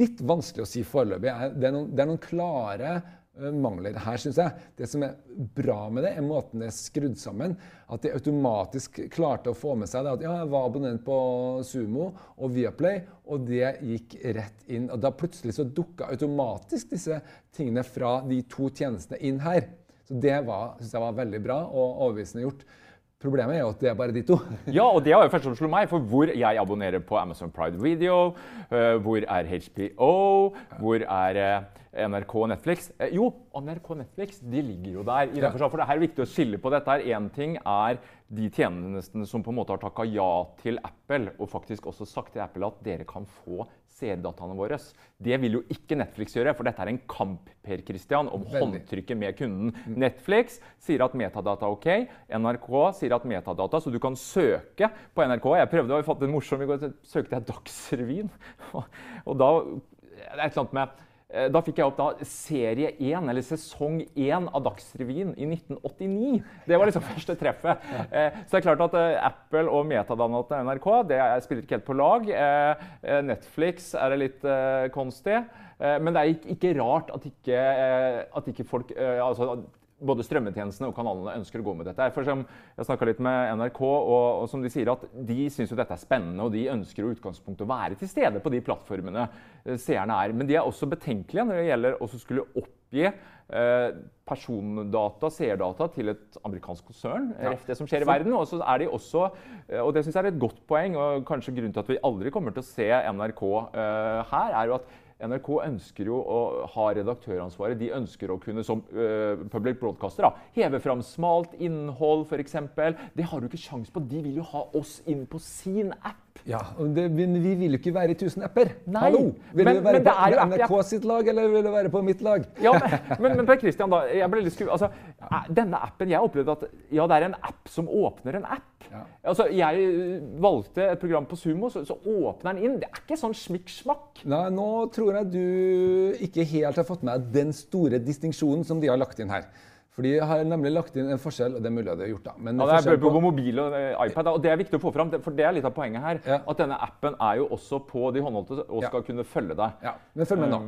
litt 0.00 0.24
vanskelig 0.24 0.64
å 0.64 0.70
si 0.70 0.80
foreløpig. 0.86 1.36
Det, 1.60 1.74
det 1.92 2.06
er 2.06 2.08
noen 2.08 2.24
klare 2.24 2.96
Eh, 3.00 3.25
mangler 3.36 3.96
her, 4.00 4.20
syns 4.20 4.38
jeg. 4.40 4.66
Det 4.78 4.88
som 4.90 5.04
er 5.04 5.16
bra 5.56 5.86
med 5.92 6.06
det, 6.06 6.12
er 6.16 6.24
måten 6.24 6.62
det 6.62 6.70
er 6.70 6.76
skrudd 6.76 7.18
sammen. 7.20 7.56
At 7.92 8.04
de 8.04 8.14
automatisk 8.16 9.02
klarte 9.12 9.52
å 9.52 9.58
få 9.58 9.74
med 9.78 9.90
seg 9.90 10.06
det 10.06 10.14
at 10.16 10.24
ja, 10.24 10.36
jeg 10.40 10.52
var 10.54 10.68
abonnent 10.68 11.04
på 11.06 11.18
Sumo 11.66 12.08
og 12.36 12.54
Viaplay, 12.54 13.02
og 13.28 13.44
det 13.48 13.76
gikk 13.84 14.18
rett 14.38 14.66
inn. 14.72 14.88
Og 14.92 15.02
da 15.02 15.12
plutselig 15.14 15.56
så 15.58 15.66
dukka 15.66 16.10
automatisk 16.14 16.94
disse 16.94 17.20
tingene 17.56 17.84
fra 17.86 18.18
de 18.26 18.40
to 18.50 18.70
tjenestene 18.72 19.20
inn 19.26 19.42
her. 19.44 19.68
Så 20.06 20.18
det 20.22 20.34
syns 20.38 20.92
jeg 20.94 21.02
var 21.02 21.22
veldig 21.22 21.44
bra 21.44 21.60
og 21.66 22.02
overbevisende 22.06 22.46
gjort. 22.46 22.66
Problemet 23.16 23.56
er 23.56 23.62
jo 23.62 23.70
at 23.72 23.80
det 23.80 23.88
er 23.88 23.96
bare 23.96 24.12
de 24.12 24.22
to. 24.28 24.36
ja, 24.76 24.84
og 24.84 25.00
det 25.04 25.14
har 25.16 25.24
jo 25.24 25.32
først 25.32 25.48
slått 25.48 25.72
meg, 25.72 25.88
for 25.88 26.04
hvor 26.04 26.28
jeg 26.28 26.60
abonnerer 26.60 27.00
på 27.00 27.16
Amazon 27.16 27.50
Pride 27.50 27.80
Video, 27.80 28.34
uh, 28.68 28.96
hvor 29.02 29.24
er 29.24 29.48
HBO, 29.48 30.10
hvor 30.82 31.00
er 31.00 31.40
uh, 31.40 31.85
NRK 31.96 32.34
og 32.42 32.50
Netflix? 32.52 32.90
Uh, 33.00 33.08
jo, 33.14 33.30
NRK 33.56 33.90
og 33.94 34.00
Netflix 34.02 34.42
de 34.44 34.62
ligger 34.62 34.98
jo 34.98 35.06
der. 35.06 35.32
i 35.32 35.40
ja. 35.40 35.52
For 35.56 35.80
det 35.80 35.88
er 35.88 36.02
viktig 36.02 36.24
å 36.24 36.28
skille 36.28 36.60
på 36.62 36.72
dette. 36.74 36.98
Én 37.08 37.30
ting 37.34 37.56
er 37.62 38.00
de 38.26 38.50
tjenestene 38.50 39.26
som 39.28 39.42
på 39.44 39.52
en 39.52 39.58
måte 39.60 39.72
har 39.74 39.80
takka 39.82 40.06
ja 40.10 40.30
til 40.60 40.80
Apple, 40.84 41.32
og 41.38 41.50
faktisk 41.50 41.86
også 41.86 42.08
sagt 42.08 42.34
til 42.34 42.42
Apple 42.44 42.66
at 42.66 42.80
dere 42.84 43.06
kan 43.08 43.26
få 43.42 43.64
seerdataene 43.96 44.56
våre. 44.58 44.78
Det 45.22 45.38
vil 45.40 45.56
jo 45.58 45.62
ikke 45.72 45.96
Netflix 45.96 46.34
gjøre, 46.36 46.52
for 46.56 46.68
dette 46.68 46.82
er 46.84 46.90
en 46.92 47.00
kamp 47.08 47.48
Per 47.66 47.80
Christian, 47.86 48.28
om 48.28 48.44
Veldig. 48.44 48.60
håndtrykket 48.60 49.18
med 49.18 49.38
kunden. 49.38 49.72
Mm. 49.86 49.96
Netflix 50.04 50.60
sier 50.82 51.02
at 51.06 51.16
metadata 51.16 51.66
er 51.66 51.78
ok. 51.78 51.88
NRK 52.42 52.68
sier 52.98 53.16
at 53.16 53.24
metadata, 53.26 53.80
så 53.80 53.90
du 53.94 53.98
kan 54.02 54.18
søke 54.18 54.90
på 55.14 55.24
NRK. 55.24 55.48
Jeg 55.62 55.72
prøvde 55.72 55.96
å 55.96 56.06
få 56.06 56.18
en 56.20 56.34
morsom 56.34 56.62
i 56.62 56.68
går, 56.68 56.82
så 56.82 56.92
søkte 57.16 57.38
jeg 57.38 57.48
Dagsrevyen. 57.48 58.32
Og 59.28 59.34
da 59.40 59.50
Det 60.16 60.32
er 60.32 60.46
et 60.46 60.52
eller 60.52 60.64
annet 60.64 60.76
med 60.76 60.88
Eh, 60.90 61.15
da 61.26 61.58
fikk 61.64 61.80
jeg 61.80 61.88
opp 61.88 61.96
da 61.98 62.26
serie 62.28 62.92
1, 63.02 63.26
eller 63.32 63.42
sesong 63.42 63.98
1 64.14 64.46
av 64.54 64.62
Dagsrevyen 64.62 65.32
i 65.34 65.48
1989. 65.48 66.36
Det 66.68 66.78
var 66.78 66.86
liksom 66.86 67.02
første 67.12 67.34
treffet. 67.40 67.88
Eh, 68.06 68.36
så 68.44 68.54
det 68.54 68.60
er 68.60 68.66
klart 68.68 68.84
at 68.86 68.94
eh, 69.00 69.18
Apple 69.26 69.66
og 69.66 69.88
metadannet 69.90 70.46
til 70.46 70.68
NRK 70.68 70.88
det 71.10 71.20
spiller 71.42 71.64
ikke 71.64 71.78
helt 71.80 71.88
på 71.88 71.98
lag. 71.98 72.30
Netflix 73.26 73.90
er 73.98 74.14
det 74.14 74.20
litt 74.22 74.46
konstig. 74.94 75.40
Men 75.76 76.14
det 76.14 76.22
er 76.22 76.52
ikke 76.54 76.76
rart 76.78 77.10
at 77.12 77.26
ikke, 77.28 77.58
at 78.38 78.46
ikke 78.48 78.64
folk 78.64 78.94
altså, 78.96 79.58
både 79.96 80.24
strømmetjenestene 80.26 80.90
og 80.90 80.96
kanalene 80.96 81.38
ønsker 81.40 81.62
å 81.62 81.66
gå 81.66 81.74
med 81.78 81.88
dette. 81.88 82.08
For 82.12 82.26
jeg 82.26 82.88
snakka 82.88 83.08
litt 83.08 83.22
med 83.24 83.54
NRK, 83.60 83.80
og, 83.86 84.26
og, 84.42 84.48
som 84.52 84.64
de 84.64 84.72
sier 84.72 84.90
at 84.92 85.06
de 85.28 85.46
syns 85.52 85.72
dette 85.72 85.96
er 85.96 86.02
spennende, 86.02 86.44
og 86.44 86.52
de 86.52 86.66
ønsker 86.72 87.04
i 87.04 87.14
utgangspunktet 87.14 87.64
å 87.64 87.70
være 87.70 87.96
til 88.00 88.10
stede 88.10 88.42
på 88.44 88.52
de 88.52 88.60
plattformene 88.66 89.24
eh, 89.28 89.78
seerne 89.80 90.18
er. 90.20 90.36
Men 90.36 90.50
de 90.50 90.58
er 90.58 90.66
også 90.66 90.88
betenkelige 90.92 91.46
når 91.48 91.62
det 91.62 91.70
gjelder 91.70 91.96
å 92.04 92.10
skulle 92.12 92.44
oppgi 92.60 93.06
eh, 93.06 93.88
persondata, 94.26 95.30
seerdata, 95.32 95.88
til 95.94 96.12
et 96.12 96.38
amerikansk 96.44 96.90
konsern. 96.90 97.30
Ja. 97.40 97.54
det 97.66 97.78
som 97.78 97.88
skjer 97.88 98.04
i 98.04 98.10
verden. 98.10 98.36
Og 98.36 98.46
så 98.50 98.60
er 98.60 98.82
de 98.82 98.90
også, 98.92 99.30
eh, 99.68 99.80
og 99.80 99.94
det 99.96 100.04
syns 100.04 100.18
jeg 100.18 100.24
er 100.26 100.32
et 100.34 100.44
godt 100.44 100.60
poeng, 100.68 100.98
og 101.00 101.24
kanskje 101.28 101.56
grunnen 101.56 101.74
til 101.76 101.84
at 101.84 101.92
vi 101.94 102.00
aldri 102.04 102.34
kommer 102.34 102.52
til 102.52 102.64
å 102.64 102.68
se 102.68 102.92
NRK 103.16 103.44
eh, 103.72 104.22
her, 104.34 104.60
er 104.60 104.70
jo 104.70 104.78
at 104.80 104.94
NRK 105.24 105.48
ønsker 105.64 106.10
jo 106.10 106.18
å 106.20 106.40
ha 106.74 106.86
redaktøransvaret. 106.98 107.78
De 107.80 107.88
ønsker 107.96 108.32
å 108.32 108.38
kunne 108.42 108.64
som 108.66 108.82
uh, 108.92 109.46
public 109.52 109.80
broadcaster 109.80 110.26
da, 110.26 110.34
heve 110.58 110.80
fram 110.84 111.00
smalt 111.04 111.56
innhold, 111.56 112.26
f.eks. 112.28 112.58
Det 113.16 113.28
har 113.30 113.40
du 113.40 113.48
ikke 113.48 113.62
sjans 113.62 113.92
på. 113.92 114.04
De 114.04 114.20
vil 114.26 114.42
jo 114.42 114.46
ha 114.52 114.66
oss 114.76 114.98
inn 115.08 115.24
på 115.30 115.40
sin 115.42 115.94
app. 116.02 116.25
Ja, 116.46 116.60
det, 116.78 117.06
Men 117.10 117.36
vi 117.42 117.54
vil 117.58 117.74
jo 117.74 117.80
ikke 117.80 117.94
være 117.94 118.14
i 118.14 118.16
1000 118.16 118.44
apper. 118.46 118.72
Nei, 118.84 119.02
Hallo! 119.06 119.22
Vil 119.52 119.66
men, 119.66 119.78
du 119.78 119.86
være 119.86 120.02
på 120.04 120.14
NRK 120.52 120.74
sitt 120.88 121.06
lag, 121.08 121.28
eller 121.32 121.48
vil 121.52 121.64
du 121.66 121.70
være 121.72 121.92
på 121.92 122.02
mitt 122.06 122.22
lag? 122.24 122.46
Ja, 122.62 122.74
Men, 123.18 123.34
men 123.38 123.48
Per 123.48 123.60
Christian, 123.62 123.92
da, 123.92 124.04
jeg 124.12 124.30
ble 124.32 124.44
litt 124.46 124.56
skru... 124.56 124.68
Altså, 124.72 124.90
denne 125.50 125.80
appen, 125.82 126.10
Jeg 126.12 126.22
opplevde 126.22 126.56
at 126.58 126.64
ja, 126.94 127.06
det 127.06 127.18
er 127.18 127.28
en 127.30 127.38
app 127.40 127.70
som 127.72 127.88
åpner 127.88 128.40
en 128.40 128.48
app. 128.58 128.88
Ja. 128.90 129.02
Altså, 129.32 129.48
Jeg 129.50 130.20
valgte 130.42 130.90
et 130.92 131.02
program 131.02 131.26
på 131.26 131.38
Sumo, 131.40 131.70
så, 131.72 131.84
så 131.88 131.98
åpner 131.98 132.52
den 132.52 132.64
inn. 132.64 132.80
Det 132.82 132.90
er 132.90 133.02
ikke 133.02 133.20
sånn 133.20 133.36
smikk-smakk. 133.36 134.24
Nei, 134.28 134.44
Nå 134.54 134.68
tror 134.94 135.20
jeg 135.20 135.32
du 135.34 136.20
ikke 136.26 136.46
helt 136.52 136.78
har 136.78 136.86
fått 136.88 137.06
med 137.06 137.30
den 137.34 137.54
store 137.56 138.00
distinksjonen 138.02 138.66
som 138.66 138.82
de 138.82 138.92
har 138.92 139.00
lagt 139.00 139.18
inn 139.22 139.32
her. 139.32 139.48
For 139.96 140.04
de 140.04 140.10
har 140.28 140.42
nemlig 140.44 140.74
lagt 140.74 140.96
inn 141.00 141.08
en 141.08 141.20
forskjell, 141.20 141.54
og 141.56 141.62
det 141.64 141.70
er 141.70 141.72
mulig 141.72 141.88
de 141.88 142.04
har 142.04 142.10
gjort 142.10 142.26
det. 142.26 142.32
Men 142.44 142.58
ja, 142.60 142.66
det 142.84 142.92
er 142.92 142.98
på, 143.00 143.10
på 143.14 143.20
mobil 143.24 143.60
og 143.62 143.76
eh, 143.78 143.94
iPad, 144.10 144.28
og 144.34 144.42
det 144.44 144.50
er 144.52 144.58
viktig 144.60 144.76
å 144.76 144.82
få 144.82 144.92
fram, 144.92 145.08
for 145.24 145.38
det 145.38 145.46
er 145.48 145.56
litt 145.56 145.64
av 145.64 145.72
poenget 145.72 146.04
her. 146.04 146.20
Ja. 146.28 146.36
At 146.52 146.60
denne 146.60 146.76
appen 146.84 147.16
er 147.16 147.38
jo 147.40 147.46
også 147.56 147.80
på 147.88 148.10
de 148.12 148.20
håndholdte 148.26 148.66
og 148.66 148.84
skal 148.84 149.00
ja. 149.00 149.06
kunne 149.08 149.24
følge 149.24 149.56
deg. 149.56 149.80
Ja, 149.88 149.94
men 150.12 150.28
følg 150.28 150.44
med 150.44 150.52
nå. 150.52 150.60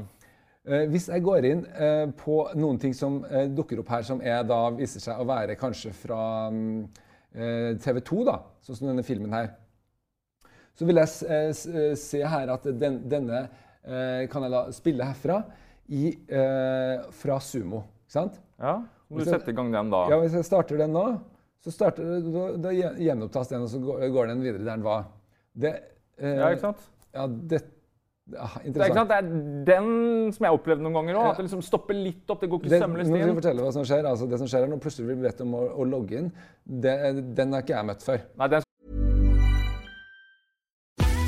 Uh, 0.68 0.80
hvis 0.94 1.10
jeg 1.12 1.26
går 1.28 1.48
inn 1.50 1.62
uh, 1.76 2.08
på 2.16 2.38
noen 2.56 2.80
ting 2.80 2.96
som 2.96 3.20
dukker 3.52 3.84
opp 3.84 3.92
her, 3.98 4.08
som 4.08 4.24
er, 4.24 4.40
da, 4.48 4.62
viser 4.80 5.04
seg 5.04 5.20
å 5.20 5.28
være 5.28 5.60
kanskje 5.60 5.92
fra 6.06 6.24
um, 6.48 6.88
TV 7.36 8.00
2, 8.08 8.24
da, 8.32 8.40
sånn 8.64 8.80
som 8.80 8.92
denne 8.94 9.04
filmen 9.04 9.36
her, 9.36 9.52
så 10.72 10.88
vil 10.88 11.02
jeg 11.02 11.96
se 12.00 12.20
her 12.32 12.54
at 12.54 12.64
den, 12.80 13.02
denne 13.10 13.48
kan 14.30 14.44
jeg 14.46 14.52
da 14.52 14.60
spille 14.72 15.08
herfra 15.08 15.42
i, 15.90 16.12
fra 17.18 17.40
Sumo. 17.42 17.82
Ikke 18.06 18.14
sant? 18.14 18.38
Ja. 18.62 18.76
Må 19.08 19.22
du 19.24 19.30
sette 19.30 19.52
i 19.52 19.56
gang 19.56 19.72
den 19.72 19.90
da? 19.92 20.04
Ja, 20.12 20.20
Hvis 20.20 20.36
jeg 20.36 20.46
starter 20.46 20.80
den 20.80 20.92
nå, 20.96 21.06
så 21.64 21.72
starter, 21.74 22.18
da, 22.22 22.44
da 22.68 22.74
gjenopptas 22.76 23.50
den, 23.50 23.64
og 23.64 23.72
så 23.72 23.80
går, 23.82 24.04
går 24.14 24.30
den 24.30 24.44
videre 24.44 24.62
der 24.62 24.76
den 24.76 24.86
var. 24.86 25.08
Det, 25.58 25.74
eh, 26.20 26.36
ja, 26.38 26.52
ikke 26.52 26.68
sant? 26.68 26.84
Ja, 27.16 27.24
det, 27.26 27.62
ja, 28.28 28.48
det, 28.62 28.84
er 28.84 28.94
det, 29.08 29.16
er 29.16 29.28
den 29.66 29.88
som 30.36 30.44
jeg 30.44 30.52
har 30.52 30.58
opplevd 30.58 30.84
noen 30.84 31.00
ganger 31.00 31.18
òg. 31.18 31.30
At 31.32 31.40
det 31.40 31.48
liksom 31.48 31.64
stopper 31.64 31.96
litt 31.96 32.28
opp. 32.28 32.42
Det 32.44 32.50
går 32.52 32.62
ikke 32.62 32.82
sømløst 32.84 33.08
inn. 33.08 33.16
Nå 33.16 33.24
skal 33.24 33.40
fortelle 33.40 33.64
hva 33.64 33.74
som 33.78 33.88
skjer. 33.88 34.08
Altså, 34.12 34.28
det 34.28 34.42
som 34.42 34.50
skjer 34.52 34.66
er 34.66 34.72
Når 34.74 34.84
plutselig 34.84 35.08
blir 35.08 35.22
bedt 35.24 35.44
om 35.46 35.56
å, 35.56 35.64
å 35.80 35.88
logge 35.88 36.20
inn, 36.20 36.32
det, 36.68 36.96
den 37.38 37.56
har 37.56 37.64
ikke 37.64 37.78
jeg 37.78 37.88
møtt 37.88 38.04
før. 38.04 38.26
Nei, 38.36 38.50
den 38.52 38.67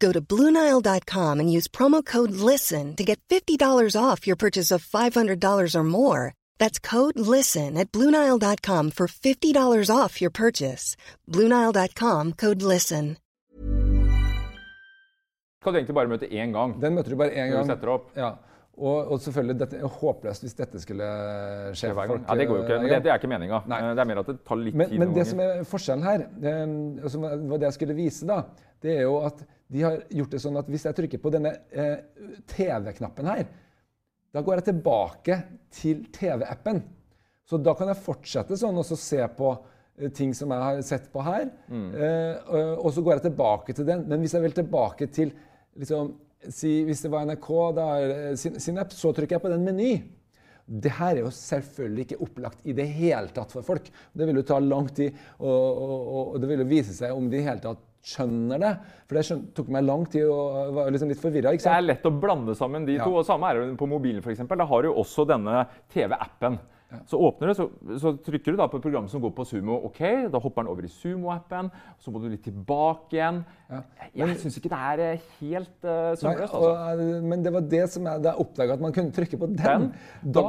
Go 0.00 0.12
to 0.12 0.20
Bluenile.com 0.20 1.40
and 1.40 1.50
use 1.52 1.68
promo 1.68 2.04
code 2.04 2.32
LISTEN 2.32 2.96
to 2.96 3.04
get 3.04 3.18
$50 3.30 3.96
off 3.96 4.26
your 4.26 4.36
purchase 4.36 4.70
of 4.70 4.84
$500 4.84 5.74
or 5.74 5.84
more. 5.84 6.32
That's 6.58 6.78
code 6.78 7.18
LISTEN 7.18 7.76
at 7.78 7.90
Bluenile.com 7.92 8.90
for 8.90 9.06
$50 9.06 9.90
off 9.90 10.20
your 10.20 10.30
purchase. 10.30 10.96
Bluenile.com 11.30 12.32
code 12.32 12.62
LISTEN. 12.62 13.16
Kan 15.64 15.72
du 15.72 15.78
egentlig 15.78 15.94
bare 15.96 16.08
møte 16.10 16.26
én 16.28 16.50
gang? 16.52 16.74
Den 16.80 16.92
møter 16.94 17.14
du 17.14 17.16
bare 17.16 17.30
én 17.32 17.48
gang. 17.50 17.64
du 17.64 17.70
setter 17.72 17.88
opp? 17.94 18.10
Ja. 18.20 18.34
Og, 18.74 19.12
og 19.14 19.20
selvfølgelig, 19.22 19.54
dette 19.60 19.76
er 19.78 19.86
håpløst 20.00 20.42
hvis 20.44 20.56
dette 20.58 20.80
skulle 20.82 21.06
skje 21.78 21.92
folk. 21.94 22.16
Ja, 22.26 22.34
det 22.36 22.46
går 22.50 22.58
jo 22.58 22.62
ikke. 22.64 22.74
eh, 22.74 22.82
Men 22.82 22.90
det, 22.90 22.98
det 23.06 23.12
er 23.14 23.20
ikke 23.22 23.30
meninga. 23.30 23.60
Det 23.70 24.02
er 24.02 24.08
mer 24.10 24.20
at 24.24 24.26
det 24.32 24.34
tar 24.44 24.58
litt 24.60 24.74
Men, 24.76 24.90
tid 24.90 24.98
men 25.00 25.12
det 25.14 25.22
det 25.22 25.26
som 25.30 25.40
er 25.40 25.62
forskjellen 25.70 26.04
her, 26.04 26.24
eh, 26.42 26.74
og 27.04 27.10
som 27.14 27.24
var 27.24 27.62
det 27.62 27.68
jeg 27.70 27.76
skulle 27.78 27.96
vise, 27.96 28.26
da, 28.28 28.40
det 28.82 28.96
er 28.98 29.06
jo 29.06 29.14
at 29.24 29.40
de 29.72 29.84
har 29.84 30.00
gjort 30.12 30.34
det 30.34 30.40
sånn 30.42 30.58
at 30.60 30.68
hvis 30.70 30.84
jeg 30.86 30.96
trykker 30.96 31.20
på 31.22 31.32
denne 31.32 31.54
eh, 31.72 32.02
TV-knappen 32.50 33.30
her, 33.30 33.46
da 34.34 34.42
går 34.42 34.58
jeg 34.58 34.68
tilbake 34.72 35.38
til 35.74 36.02
TV-appen. 36.14 36.82
Så 37.46 37.60
da 37.60 37.74
kan 37.76 37.90
jeg 37.92 38.02
fortsette 38.02 38.58
sånn 38.58 38.80
og 38.80 38.86
så 38.88 38.98
se 38.98 39.20
på 39.36 39.52
eh, 39.54 40.10
ting 40.16 40.34
som 40.36 40.52
jeg 40.52 40.66
har 40.66 40.82
sett 40.86 41.06
på 41.12 41.22
her. 41.24 41.46
Mm. 41.68 41.86
Eh, 41.94 42.50
og, 42.80 42.90
så 42.96 43.04
går 43.04 43.18
jeg 43.18 43.26
tilbake 43.28 43.76
til 43.76 43.88
den. 43.88 44.04
Men 44.10 44.24
hvis 44.24 44.34
jeg 44.36 44.44
vil 44.44 44.56
tilbake 44.56 45.08
til 45.12 45.32
liksom, 45.78 46.14
si, 46.48 46.82
Hvis 46.84 47.04
det 47.04 47.12
var 47.12 47.28
NRK, 47.28 47.48
da 47.78 47.88
eh, 48.02 48.34
sin, 48.40 48.58
sin 48.60 48.82
app, 48.82 48.92
så 48.96 49.14
trykker 49.14 49.38
jeg 49.38 49.44
på 49.44 49.52
den 49.52 49.64
meny. 49.68 49.92
Det 50.64 50.94
her 50.96 51.18
er 51.18 51.26
jo 51.26 51.32
selvfølgelig 51.36 52.06
ikke 52.06 52.22
opplagt 52.24 52.64
i 52.64 52.72
det 52.76 52.86
hele 52.96 53.28
tatt 53.36 53.52
for 53.52 53.66
folk. 53.66 53.90
Det 54.16 54.26
vil 54.28 54.40
jo 54.40 54.46
ta 54.48 54.58
lang 54.64 54.88
tid, 54.96 55.16
og, 55.36 55.48
og, 55.50 55.98
og, 56.00 56.22
og 56.32 56.38
det 56.40 56.48
vil 56.50 56.64
jo 56.64 56.70
vise 56.72 56.96
seg 56.96 57.12
om 57.12 57.28
de 57.30 57.42
i 57.42 57.44
hele 57.44 57.60
tatt 57.62 57.82
skjønner 58.04 58.60
det. 58.60 58.72
For 59.08 59.18
det 59.18 59.38
tok 59.56 59.72
meg 59.72 59.86
lang 59.88 60.04
tid 60.12 60.28
og 60.28 60.76
var 60.76 60.92
liksom 60.92 61.10
litt 61.12 61.22
forvirra. 61.22 61.54
Det 61.56 61.72
er 61.72 61.86
lett 61.86 62.04
å 62.04 62.12
blande 62.12 62.54
sammen 62.58 62.86
de 62.86 62.98
Ja. 62.98 63.04
to. 63.04 63.16
og 63.16 63.26
Samme 63.26 63.50
er 63.50 63.64
det 63.64 63.78
på 63.80 63.88
mobilen, 63.88 64.22
f.eks. 64.22 64.44
Da 64.46 64.64
har 64.64 64.82
du 64.82 64.92
også 64.92 65.26
denne 65.26 65.66
TV-appen. 65.92 66.60
Så 67.06 67.18
åpner 67.18 67.50
du, 67.50 67.54
så, 67.54 67.64
så 67.98 68.12
trykker 68.22 68.54
du 68.54 68.58
da 68.60 68.66
på 68.70 68.78
et 68.78 68.84
program 68.84 69.08
som 69.10 69.22
går 69.22 69.32
på 69.34 69.46
Sumo. 69.48 69.80
ok, 69.88 70.00
Da 70.30 70.38
hopper 70.38 70.62
den 70.62 70.70
over 70.70 70.86
i 70.86 70.90
Sumo-appen. 70.92 71.70
Så 71.98 72.12
må 72.12 72.20
du 72.22 72.28
litt 72.30 72.44
tilbake 72.46 73.16
igjen. 73.16 73.40
Jeg 74.14 74.36
syns 74.42 74.58
ikke 74.60 74.70
det 74.70 74.80
er 74.90 75.02
eh, 75.02 75.24
helt 75.40 75.88
uh, 75.88 76.12
sømløst. 76.20 76.54
Altså. 76.54 76.72
eh, 76.92 77.24
men 77.26 77.42
det 77.42 77.52
var 77.56 77.66
det 77.74 77.84
som 77.90 78.06
jeg, 78.06 78.22
da 78.22 78.36
oppdaga 78.38 78.76
at 78.76 78.84
man 78.84 78.94
kunne 78.94 79.14
trykke 79.14 79.40
på 79.40 79.50
den. 79.50 79.62
Den? 79.64 79.88
Da 80.36 80.44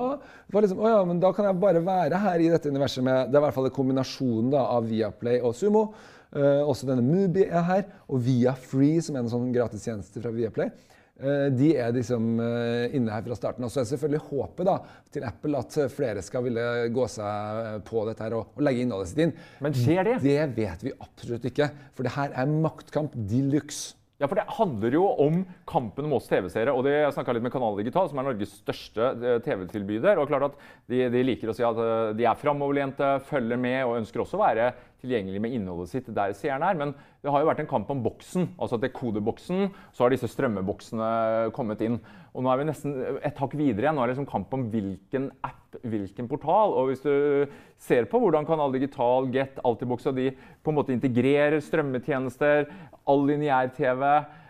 var 0.53 0.65
liksom, 0.65 0.83
å 0.83 0.91
ja, 0.91 0.99
men 1.07 1.21
da 1.23 1.31
kan 1.35 1.49
jeg 1.49 1.61
bare 1.63 1.81
være 1.85 2.19
her 2.27 2.43
i 2.43 2.51
dette 2.51 2.69
universet 2.69 3.05
med 3.05 3.31
Det 3.31 3.39
er 3.39 3.41
i 3.41 3.45
hvert 3.47 3.57
fall 3.57 3.71
en 3.71 3.77
kombinasjon 3.79 4.51
da, 4.53 4.67
av 4.75 4.85
Viaplay 4.91 5.41
og 5.41 5.55
Sumo. 5.57 5.87
Eh, 6.35 6.61
også 6.67 6.89
denne 6.89 7.05
Mubi 7.05 7.45
er 7.47 7.63
her. 7.69 7.87
Og 8.11 8.21
Viafree, 8.25 8.99
som 9.03 9.15
er 9.15 9.23
en 9.23 9.31
sånn 9.31 9.53
gratistjeneste 9.55 10.23
fra 10.23 10.33
Viaplay. 10.35 10.71
eh, 11.15 11.47
de 11.55 11.69
er 11.79 11.93
liksom 11.95 12.39
eh, 12.43 12.95
inne 12.97 13.13
her 13.13 13.23
fra 13.23 13.37
starten. 13.39 13.63
Og 13.63 13.71
så 13.71 13.81
er 13.81 13.89
selvfølgelig 13.93 14.23
håpet 14.27 14.67
da, 14.67 14.77
til 15.15 15.27
Apple 15.27 15.61
at 15.63 15.77
flere 15.95 16.23
skal 16.25 16.43
ville 16.43 16.65
gå 16.91 17.07
seg 17.11 17.83
på 17.87 18.03
dette 18.09 18.25
her 18.25 18.35
og, 18.35 18.55
og 18.55 18.65
legge 18.67 18.83
innholdet 18.83 19.13
sitt 19.13 19.23
inn. 19.23 19.35
Men 19.63 19.77
skjer 19.77 20.09
det? 20.09 20.17
Det 20.25 20.41
vet 20.57 20.89
vi 20.89 20.97
absolutt 20.99 21.47
ikke. 21.51 21.69
For 21.95 22.07
det 22.07 22.17
her 22.17 22.35
er 22.35 22.57
maktkamp 22.67 23.15
de 23.15 23.45
luxe. 23.55 23.95
Ja, 24.15 24.29
for 24.31 24.39
Det 24.39 24.45
handler 24.47 24.93
jo 24.95 25.03
om 25.19 25.41
kampen 25.67 26.13
oss 26.15 26.29
TV-seere. 26.29 26.71
og 26.71 26.85
det, 26.85 26.93
Jeg 27.03 27.13
snakka 27.17 27.33
litt 27.35 27.43
med 27.43 27.51
Kanal 27.51 27.75
Digital, 27.75 28.07
som 28.07 28.19
er 28.19 28.23
Norges 28.23 28.53
største 28.61 29.09
eh, 29.11 29.39
TV-tilbyder. 29.43 30.17
og 30.17 30.29
klart 30.29 30.45
at 30.47 30.59
de, 30.87 31.09
de 31.11 31.23
liker 31.23 31.51
å 31.51 31.55
si 31.55 31.65
at 31.67 31.75
eh, 31.75 32.13
de 32.15 32.23
er 32.23 32.39
framoverlente, 32.39 33.19
følger 33.27 33.59
med 33.59 33.83
og 33.83 33.97
ønsker 33.99 34.23
også 34.23 34.39
å 34.39 34.45
være 34.45 34.69
tilgjengelig 35.03 35.41
med 35.43 35.57
innholdet 35.57 35.91
sitt 35.91 36.07
der 36.15 36.31
seeren 36.31 36.63
er. 36.63 36.79
Men 36.79 36.95
det 36.95 37.33
har 37.33 37.43
jo 37.43 37.49
vært 37.51 37.65
en 37.65 37.71
kamp 37.73 37.91
om 37.91 38.03
boksen. 38.05 38.55
altså 38.55 38.79
at 38.79 38.85
det 38.85 38.93
er 38.93 38.99
kodeboksen. 39.01 39.67
Så 39.91 40.05
har 40.05 40.15
disse 40.15 40.31
strømmeboksene 40.31 41.51
kommet 41.51 41.83
inn. 41.83 41.99
Og 42.35 42.43
nå 42.43 42.51
er 42.51 42.59
vi 42.59 42.67
nesten 42.67 42.95
et 43.23 43.37
hakk 43.39 43.53
videre 43.55 43.87
igjen. 43.87 43.95
Nå 43.95 44.03
er 44.03 44.09
det 44.11 44.15
liksom 44.17 44.27
kamp 44.27 44.53
om 44.57 44.65
hvilken 44.73 45.29
app, 45.47 45.77
hvilken 45.87 46.27
portal. 46.27 46.73
Og 46.75 46.89
hvis 46.91 47.03
du 47.05 47.51
ser 47.79 48.07
på 48.11 48.19
hvordan 48.19 48.47
Kanal 48.47 48.75
Digital, 48.75 49.29
Get, 49.31 49.61
Altibox 49.63 50.09
og 50.11 50.17
de 50.19 50.31
på 50.35 50.73
en 50.73 50.79
måte 50.81 50.91
integrerer 50.95 51.61
strømmetjenester, 51.63 52.67
all 53.07 53.23
lineær-TV 53.29 54.03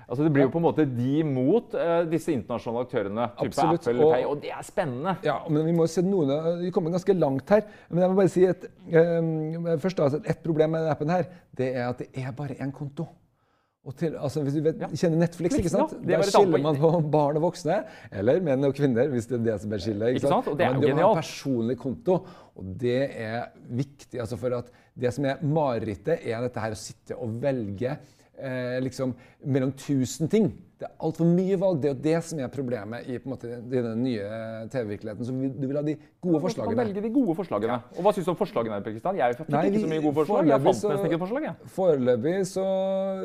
altså 0.06 0.24
Det 0.24 0.32
blir 0.36 0.45
jo 0.45 0.52
på 0.54 0.60
en 0.62 0.65
måte 0.67 0.86
de 0.86 1.24
mot 1.26 1.74
uh, 1.74 2.04
disse 2.10 2.30
internasjonale 2.34 2.86
aktørene. 2.86 3.28
Type 3.39 3.48
Absolutt, 3.50 3.88
Apple, 3.88 4.06
og- 4.06 4.13
Pay, 4.13 4.26
og 4.30 4.41
det 4.43 4.52
er 4.54 4.63
spennende. 4.67 5.15
Ja, 5.26 5.39
men 5.50 5.65
vi 5.65 5.74
må 5.74 5.88
se 5.89 6.04
noen 6.06 6.30
av- 6.36 6.60
Vi 6.62 6.69
kommer 6.71 6.93
ganske 6.93 7.17
langt 7.17 7.50
her. 7.50 7.63
Men 7.89 8.04
jeg 8.04 8.12
må 8.12 8.15
bare 8.19 8.30
si 8.30 8.45
at 8.45 8.65
um, 8.86 9.65
først 9.82 9.98
da, 9.98 10.10
et 10.21 10.43
problem 10.43 10.76
med 10.76 10.86
denne 10.86 10.91
appen 10.93 11.10
her, 11.10 11.26
det 11.58 11.71
er 11.76 11.89
at 11.89 11.98
det 12.04 12.10
er 12.21 12.32
bare 12.38 12.58
én 12.62 12.71
konto. 12.71 13.08
Til, 13.93 14.15
altså, 14.17 14.41
hvis 14.41 14.54
du 14.56 14.62
vet, 14.65 14.80
Ja. 14.82 14.88
kjenner 14.88 15.17
Netflix, 15.21 15.54
ikke 15.60 15.69
sant? 15.69 15.91
ja. 16.02 16.17
Der 16.17 16.24
skiller 16.26 16.58
man 16.63 16.76
på 16.82 16.89
barn 17.12 17.38
og 17.38 17.43
voksne, 17.43 17.84
eller 18.12 18.39
menn 18.41 18.63
og 18.65 18.74
kvinner, 18.74 19.08
hvis 19.13 19.28
det 19.30 19.39
er 19.39 19.43
det 19.52 19.62
som 19.62 19.74
er 19.74 19.78
skillet. 19.84 20.15
Ikke 20.15 20.28
sant? 20.32 20.45
Det 20.58 20.65
er 20.65 20.71
Men 20.74 20.82
du 20.82 20.88
du 20.88 20.93
har 20.95 21.12
en 21.12 21.21
personlig 21.21 21.78
konto, 21.78 22.26
Og 22.58 22.65
det 22.80 23.12
er 23.19 23.45
viktig. 23.69 24.19
altså 24.19 24.38
for 24.38 24.56
at 24.58 24.71
Det 24.98 25.13
som 25.13 25.26
er 25.26 25.38
marerittet, 25.43 26.26
er 26.26 26.41
dette 26.41 26.60
her 26.60 26.71
å 26.71 26.76
sitte 26.80 27.15
og 27.19 27.41
velge 27.41 27.98
eh, 28.39 28.80
liksom 28.82 29.13
mellom 29.45 29.71
tusen 29.74 30.28
ting. 30.30 30.54
Det 30.75 30.83
er 30.89 30.91
altfor 31.07 31.23
mye 31.29 31.55
valg. 31.55 31.77
Det 31.79 31.88
er 31.88 31.93
jo 31.93 32.01
det 32.03 32.17
som 32.27 32.39
er 32.43 32.49
problemet 32.51 33.05
i 33.07 33.15
måte, 33.23 33.47
i 33.63 33.81
den 33.85 34.01
nye 34.03 34.25
TV-virkeligheten. 34.73 35.23
Så 35.23 35.31
vi- 35.31 35.47
du 35.55 35.67
vil 35.67 35.77
ha 35.77 35.81
de 35.81 35.95
gode 36.21 36.33
Man 36.33 36.41
forslagene. 36.41 36.75
velge 36.75 37.01
de 37.01 37.09
gode 37.15 37.35
forslagene. 37.38 37.77
Og 37.95 38.03
hva 38.03 38.11
syns 38.11 38.25
du 38.25 38.31
om 38.31 38.35
forslagene? 38.35 38.83
Kristian? 38.83 39.15
Jeg 39.15 39.38
fikk 39.38 39.49
Nei, 39.49 39.69
ikke 39.69 39.79
så 39.85 39.88
mye 39.88 40.01
gode 40.03 40.15
forslag. 40.19 40.47
Jeg 40.51 40.61
fant 40.61 40.75
nesten 40.75 41.05
ikke 41.05 41.13
et 41.15 41.23
forslag. 41.23 41.43
Jeg. 41.43 41.55
Foreløpig 41.77 42.35
så 42.51 42.65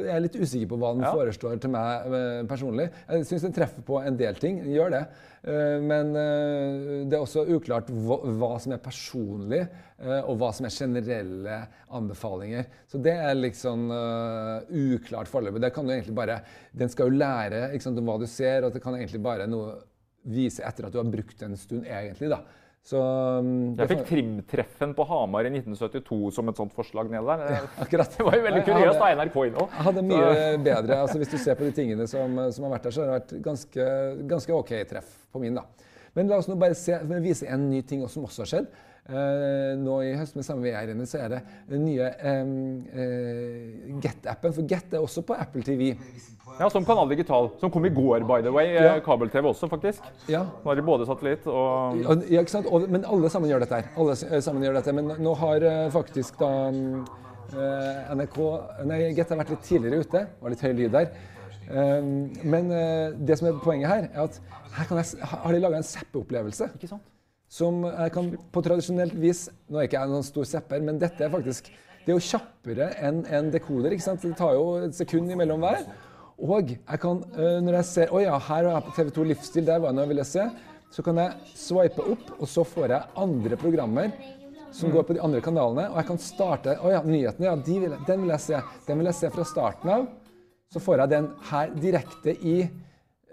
er 0.06 0.12
jeg 0.14 0.22
litt 0.22 0.36
usikker 0.40 0.68
på 0.68 0.78
hva 0.78 0.92
den 0.94 1.02
Ja. 1.02 1.12
forestår 1.12 1.60
til 1.60 1.70
meg 1.70 2.06
eh, 2.06 2.42
personlig. 2.46 2.90
Jeg 3.10 3.24
syns 3.26 3.42
den 3.42 3.52
treffer 3.52 3.82
på 3.82 3.98
en 4.06 4.16
del 4.16 4.34
ting. 4.34 4.62
Den 4.62 4.72
gjør 4.72 4.90
det. 4.90 5.06
Eh, 5.42 5.80
Men 5.80 6.14
eh, 6.14 7.04
det 7.08 7.14
er 7.14 7.22
også 7.24 7.48
uklart 7.48 7.88
hva, 7.90 8.60
som 8.60 8.72
er 8.72 8.78
personlig, 8.78 9.66
eh, 9.98 10.20
og 10.28 10.38
hva 10.38 10.52
som 10.54 10.66
er 10.66 10.70
generelle 10.70 11.66
anbefalinger. 11.90 12.66
Så 12.86 13.00
det 13.02 13.14
er 13.16 13.34
eh, 13.34 14.60
uklart 14.70 15.26
foreløpig. 15.26 15.60
Det 15.62 15.72
kan 15.74 15.86
du 15.86 15.92
egentlig 15.94 16.14
bare 16.14 16.42
Den 16.76 16.88
skal 16.88 17.10
jo 17.10 17.16
lære 17.18 17.39
ikke 17.48 17.87
sant, 17.87 17.98
om 18.00 18.11
hva 18.11 18.18
du 18.20 18.26
ser, 18.31 18.62
og 18.62 18.70
at 18.70 18.79
det 18.79 18.83
kan 18.85 18.96
egentlig 18.98 19.22
bare 19.24 19.46
noe 19.50 19.79
vise 20.31 20.64
etter 20.66 20.87
at 20.87 20.92
du 20.92 20.98
har 21.00 21.09
brukt 21.09 21.42
en 21.46 21.57
stund, 21.57 21.87
egentlig. 21.88 22.29
da. 22.33 22.42
Så 22.87 22.96
mm, 23.44 23.76
Jeg 23.76 23.90
fikk 23.90 24.05
trimtreffen 24.09 24.94
på 24.96 25.05
Hamar 25.09 25.44
i 25.44 25.50
1972 25.53 26.31
som 26.33 26.48
et 26.48 26.61
sånt 26.61 26.72
forslag 26.72 27.11
ned 27.12 27.26
der. 27.29 27.66
Akkurat. 27.85 28.12
Det 28.16 28.24
var 28.24 28.38
jo 28.38 28.44
veldig 28.46 28.62
kuriøst 28.64 29.05
av 29.05 29.18
NRK 29.20 29.37
Inno. 29.50 29.66
Jeg 29.68 29.87
hadde 29.88 30.05
mye 30.09 30.31
bedre, 30.70 31.00
altså 31.05 31.20
Hvis 31.20 31.33
du 31.35 31.38
ser 31.42 31.59
på 31.61 31.68
de 31.68 31.74
tingene 31.76 32.09
som, 32.11 32.40
som 32.55 32.66
har 32.66 32.76
vært 32.79 32.88
der, 32.88 32.96
så 32.96 33.05
har 33.05 33.11
det 33.11 33.18
vært 33.18 33.35
ganske, 33.44 33.88
ganske 34.33 34.57
OK 34.57 34.72
treff 34.92 35.12
på 35.31 35.42
min. 35.44 35.61
da. 35.61 35.66
Men 36.16 36.31
la 36.33 36.40
oss 36.40 36.48
nå 36.50 36.57
bare 36.59 36.74
se, 36.79 36.96
vise 37.22 37.46
en 37.53 37.68
ny 37.70 37.85
ting 37.87 38.03
som 38.11 38.24
også 38.26 38.46
har 38.46 38.53
skjedd. 38.55 38.72
Eh, 39.11 39.73
nå 39.81 39.96
i 40.07 40.11
høst 40.14 40.37
med 40.38 40.46
samme 40.46 40.62
VR-ene 40.62 41.07
så 41.09 41.18
er 41.25 41.33
det 41.33 41.38
den 41.70 41.83
nye 41.83 42.07
eh, 42.31 42.51
Get-appen. 44.05 44.55
For 44.55 44.68
Get 44.70 44.94
er 44.94 45.03
også 45.03 45.25
på 45.27 45.35
Apple 45.35 45.64
TV. 45.66 45.96
Ja, 46.61 46.68
Som 46.70 46.87
Kanal 46.87 47.11
Digital. 47.11 47.51
Som 47.61 47.73
kom 47.75 47.88
i 47.88 47.92
går, 47.94 48.23
by 48.29 48.38
the 48.44 48.53
way. 48.55 48.68
Ja. 48.77 48.94
Eh, 48.94 49.03
Kabel-TV 49.03 49.51
også, 49.51 49.70
faktisk. 49.73 50.07
Ja, 50.31 50.44
Nå 50.62 50.70
har 50.70 50.79
de 50.79 50.87
både 50.87 51.09
satellitt 51.11 51.49
og 51.51 51.99
Ja, 52.05 52.16
ja, 52.37 52.44
ikke 52.44 52.55
sant? 52.55 52.70
Og, 52.70 52.87
men 52.90 53.07
alle 53.09 53.33
sammen 53.33 53.51
gjør 53.51 53.64
dette 53.64 53.81
her. 53.81 53.90
Alle 53.99 54.42
sammen 54.46 54.66
gjør 54.66 54.79
dette. 54.79 54.94
Men 54.94 55.11
nå 55.18 55.35
har 55.42 55.66
faktisk 55.94 56.38
da 56.42 56.53
NRK 57.51 58.37
Nei, 58.87 59.03
Get 59.16 59.33
har 59.33 59.40
vært 59.42 59.57
litt 59.57 59.66
tidligere 59.66 60.05
ute. 60.05 60.27
Det 60.29 60.44
var 60.44 60.55
litt 60.55 60.62
høy 60.62 60.75
lyd 60.79 60.94
der. 60.94 61.11
Men 62.46 62.70
det 63.27 63.38
som 63.38 63.49
er 63.51 63.59
poenget 63.62 63.90
her, 63.90 64.07
er 64.12 64.29
at 64.29 64.38
her 64.77 64.87
kan 64.87 65.01
jeg, 65.01 65.18
har 65.35 65.55
de 65.55 65.62
laga 65.62 65.81
en 65.81 65.87
zappeopplevelse. 65.87 66.70
Ikke 66.79 66.92
sant? 66.92 67.03
Som 67.50 67.82
jeg 67.88 68.12
kan 68.14 68.28
på 68.54 68.62
tradisjonelt 68.62 69.16
vis 69.18 69.48
Nå 69.66 69.80
er 69.80 69.88
ikke 69.88 69.98
jeg 69.98 70.12
noen 70.12 70.26
stor 70.26 70.46
zapper, 70.46 70.82
men 70.86 71.00
dette 71.02 71.24
er 71.26 71.32
faktisk 71.32 71.72
Det 72.04 72.12
er 72.12 72.16
jo 72.16 72.26
kjappere 72.30 72.92
enn 73.02 73.24
en 73.26 73.50
dekoder. 73.52 73.92
ikke 73.92 74.06
sant? 74.06 74.22
Det 74.22 74.38
tar 74.38 74.54
jo 74.56 74.78
et 74.86 74.96
sekund 74.96 75.30
imellom 75.30 75.60
hver. 75.60 75.82
Og 76.40 76.70
jeg 76.72 77.00
kan, 77.02 77.20
når 77.36 77.80
jeg 77.80 77.88
ser 77.90 78.12
Å 78.14 78.22
ja, 78.22 78.38
her 78.48 78.64
er 78.64 78.72
jeg 78.72 78.86
på 78.86 78.94
TV2 78.96 79.26
Livsstil, 79.28 79.66
der 79.66 79.82
var 79.82 79.92
jeg 79.92 79.98
nå 79.98 80.06
ville 80.08 80.24
se. 80.24 80.46
Så 80.90 81.04
kan 81.06 81.20
jeg 81.20 81.54
swipe 81.54 82.06
opp, 82.14 82.30
og 82.40 82.48
så 82.50 82.64
får 82.66 82.94
jeg 82.94 83.10
andre 83.22 83.58
programmer 83.60 84.14
som 84.74 84.90
går 84.90 85.04
på 85.06 85.14
de 85.18 85.22
andre 85.22 85.42
kanalene. 85.44 85.88
Og 85.90 85.98
jeg 86.00 86.08
kan 86.08 86.22
starte 86.22 86.78
Å 86.78 86.94
ja, 86.94 87.02
nyhetene, 87.04 87.50
ja, 87.50 87.56
de 87.68 87.76
vil, 87.84 87.96
den 88.06 88.24
vil 88.24 88.34
jeg 88.34 88.46
se. 88.46 88.62
Den 88.86 89.02
vil 89.02 89.10
jeg 89.10 89.18
se 89.20 89.30
fra 89.34 89.46
starten 89.46 89.92
av. 89.98 90.08
Så 90.70 90.82
får 90.82 91.02
jeg 91.02 91.12
den 91.16 91.28
her 91.50 91.74
direkte 91.82 92.34
i 92.46 92.56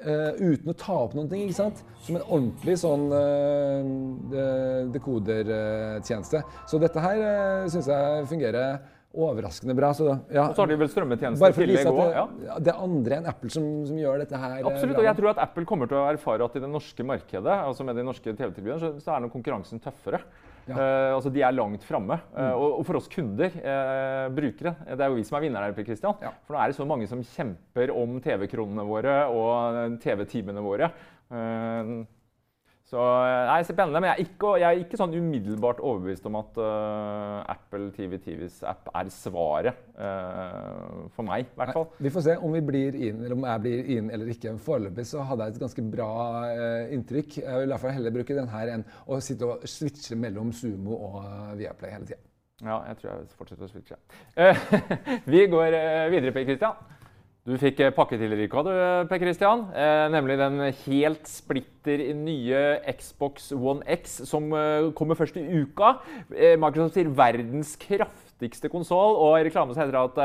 eh, 0.02 0.42
uten 0.42 0.74
å 0.74 0.76
ta 0.78 0.98
opp 1.06 1.16
noen 1.18 1.30
ting, 1.32 1.48
ikke 1.48 1.60
sant? 1.62 1.82
Som 2.06 2.20
en 2.20 2.28
ordentlig 2.28 2.78
sånn 2.82 3.08
uh, 3.14 4.84
dekodertjeneste. 4.94 6.44
Så 6.70 6.80
dette 6.82 7.04
her 7.04 7.24
uh, 7.24 7.72
syns 7.72 7.90
jeg 7.92 8.30
fungerer 8.30 8.78
overraskende 9.18 9.76
bra. 9.78 9.94
Så, 9.94 10.08
ja, 10.34 10.48
Og 10.50 10.56
så 10.56 10.64
har 10.64 10.72
de 10.72 10.78
vel 10.80 10.90
strømmetjenester 10.92 11.54
i 11.54 11.58
tillegg 11.58 11.90
òg. 11.90 12.12
Ja. 12.14 12.58
det 12.62 12.74
er 12.74 12.82
andre 12.84 13.20
enn 13.22 13.30
Apple 13.32 13.52
som, 13.54 13.66
som 13.88 14.00
gjør 14.00 14.22
dette 14.24 14.42
her. 14.42 14.60
eh, 14.60 14.68
Absolutt, 14.70 14.96
bra. 14.98 15.04
og 15.04 15.10
jeg 15.10 15.20
tror 15.20 15.32
at 15.34 15.42
Apple 15.48 15.66
kommer 15.70 15.90
til 15.90 16.00
å 16.00 16.06
erfare 16.12 16.48
at 16.48 16.58
i 16.60 16.64
det 16.64 16.70
norske 16.72 17.08
markedet, 17.08 17.56
altså 17.72 17.88
med 17.88 17.98
de 17.98 18.06
norske 18.08 18.28
TV-tilbyderne, 18.34 18.80
så, 18.84 18.92
så 19.04 19.16
er 19.16 19.26
nok 19.26 19.34
konkurransen 19.38 19.82
tøffere. 19.84 20.22
Eh, 20.76 21.14
altså 21.16 21.32
De 21.34 21.44
er 21.46 21.56
langt 21.56 21.86
framme. 21.88 22.20
Mm. 22.34 22.42
Eh, 22.44 22.54
og, 22.56 22.80
og 22.80 22.86
for 22.88 23.00
oss 23.00 23.10
kunder, 23.12 23.54
eh, 23.56 24.26
brukere, 24.36 24.76
det 24.90 25.00
er 25.00 25.12
jo 25.12 25.18
vi 25.20 25.26
som 25.28 25.40
er 25.40 25.48
vinnere 25.48 25.70
her. 25.70 25.88
Christian. 25.88 26.18
Ja. 26.24 26.34
For 26.48 26.56
nå 26.56 26.62
er 26.62 26.72
det 26.72 26.78
så 26.80 26.88
mange 26.90 27.08
som 27.10 27.24
kjemper 27.24 27.94
om 27.96 28.18
TV-kronene 28.24 28.86
våre 28.88 29.18
og 29.32 29.98
TV-timene 30.04 30.64
våre. 30.66 30.92
Eh, 32.88 32.92
så 32.92 33.04
nei, 33.50 33.60
spennende. 33.68 34.00
Men 34.00 34.10
jeg 34.12 34.16
er, 34.16 34.30
ikke, 34.30 34.54
jeg 34.62 34.68
er 34.68 34.84
ikke 34.86 35.00
sånn 35.00 35.16
umiddelbart 35.18 35.82
overbevist 35.84 36.28
om 36.30 36.38
at 36.40 36.60
uh, 36.62 37.44
Apple 37.52 37.90
TV 37.96 38.16
TVs 38.24 38.62
app 38.68 38.88
er 38.96 39.12
svaret. 39.12 39.84
Uh, 39.98 41.08
for 41.16 41.28
meg, 41.28 41.50
i 41.50 41.60
hvert 41.60 41.74
fall. 41.76 41.90
Vi 42.00 42.14
får 42.14 42.28
se 42.30 42.38
om 42.38 42.56
vi 42.56 42.64
blir 42.64 42.96
inn, 42.96 43.24
eller 43.24 43.36
om 43.36 43.48
jeg 43.50 43.64
blir 43.66 43.92
inn 43.98 44.12
eller 44.14 44.32
ikke. 44.32 44.56
Foreløpig 44.64 45.08
så 45.10 45.26
hadde 45.28 45.48
jeg 45.48 45.58
et 45.58 45.64
ganske 45.66 45.88
bra 45.92 46.12
uh, 46.48 46.96
inntrykk. 46.96 47.42
Jeg 47.44 47.64
vil 47.64 47.68
i 47.68 47.74
hvert 47.74 47.84
fall 47.84 47.98
heller 47.98 48.16
bruke 48.16 48.38
den 48.38 48.52
her 48.56 48.76
enn 48.78 48.88
å 49.08 49.20
sitte 49.24 49.52
og 49.52 49.68
switche 49.68 50.18
mellom 50.20 50.54
Sumo 50.56 50.98
og 50.98 51.22
eh, 51.24 51.54
Viaplay 51.62 51.94
hele 51.94 52.08
tida. 52.10 52.24
Ja, 52.66 52.80
jeg 52.90 52.98
tror 52.98 53.12
jeg 53.12 53.28
fortsetter 53.38 53.68
å 53.68 53.70
switche. 53.70 53.98
Eh, 54.34 54.62
vi 55.34 55.44
går 55.52 55.76
eh, 55.78 56.06
videre, 56.14 56.34
Per 56.34 56.48
Christian. 56.48 56.80
Du 57.48 57.54
fikk 57.56 57.78
eh, 57.80 57.94
pakke 57.96 58.18
til 58.20 58.34
Rika, 58.36 58.60
du, 58.60 58.74
Per 59.08 59.22
Christian. 59.22 59.62
Eh, 59.72 60.06
nemlig 60.12 60.36
den 60.36 60.60
helt 60.82 61.30
splitter 61.32 62.02
nye 62.12 62.64
Xbox 62.98 63.54
One 63.56 63.88
X, 63.88 64.18
som 64.28 64.52
eh, 64.52 64.90
kommer 64.98 65.16
først 65.16 65.40
i 65.40 65.46
uka. 65.62 65.94
Eh, 66.36 66.58
Microsoft 66.60 66.98
sier 66.98 67.14
verdens 67.16 67.78
kraftigste 67.80 68.68
konsoll, 68.68 69.16
og 69.16 69.38
i 69.38 69.46
reklamen 69.48 69.80
heter 69.80 69.96
det 69.96 70.04
at 70.10 70.20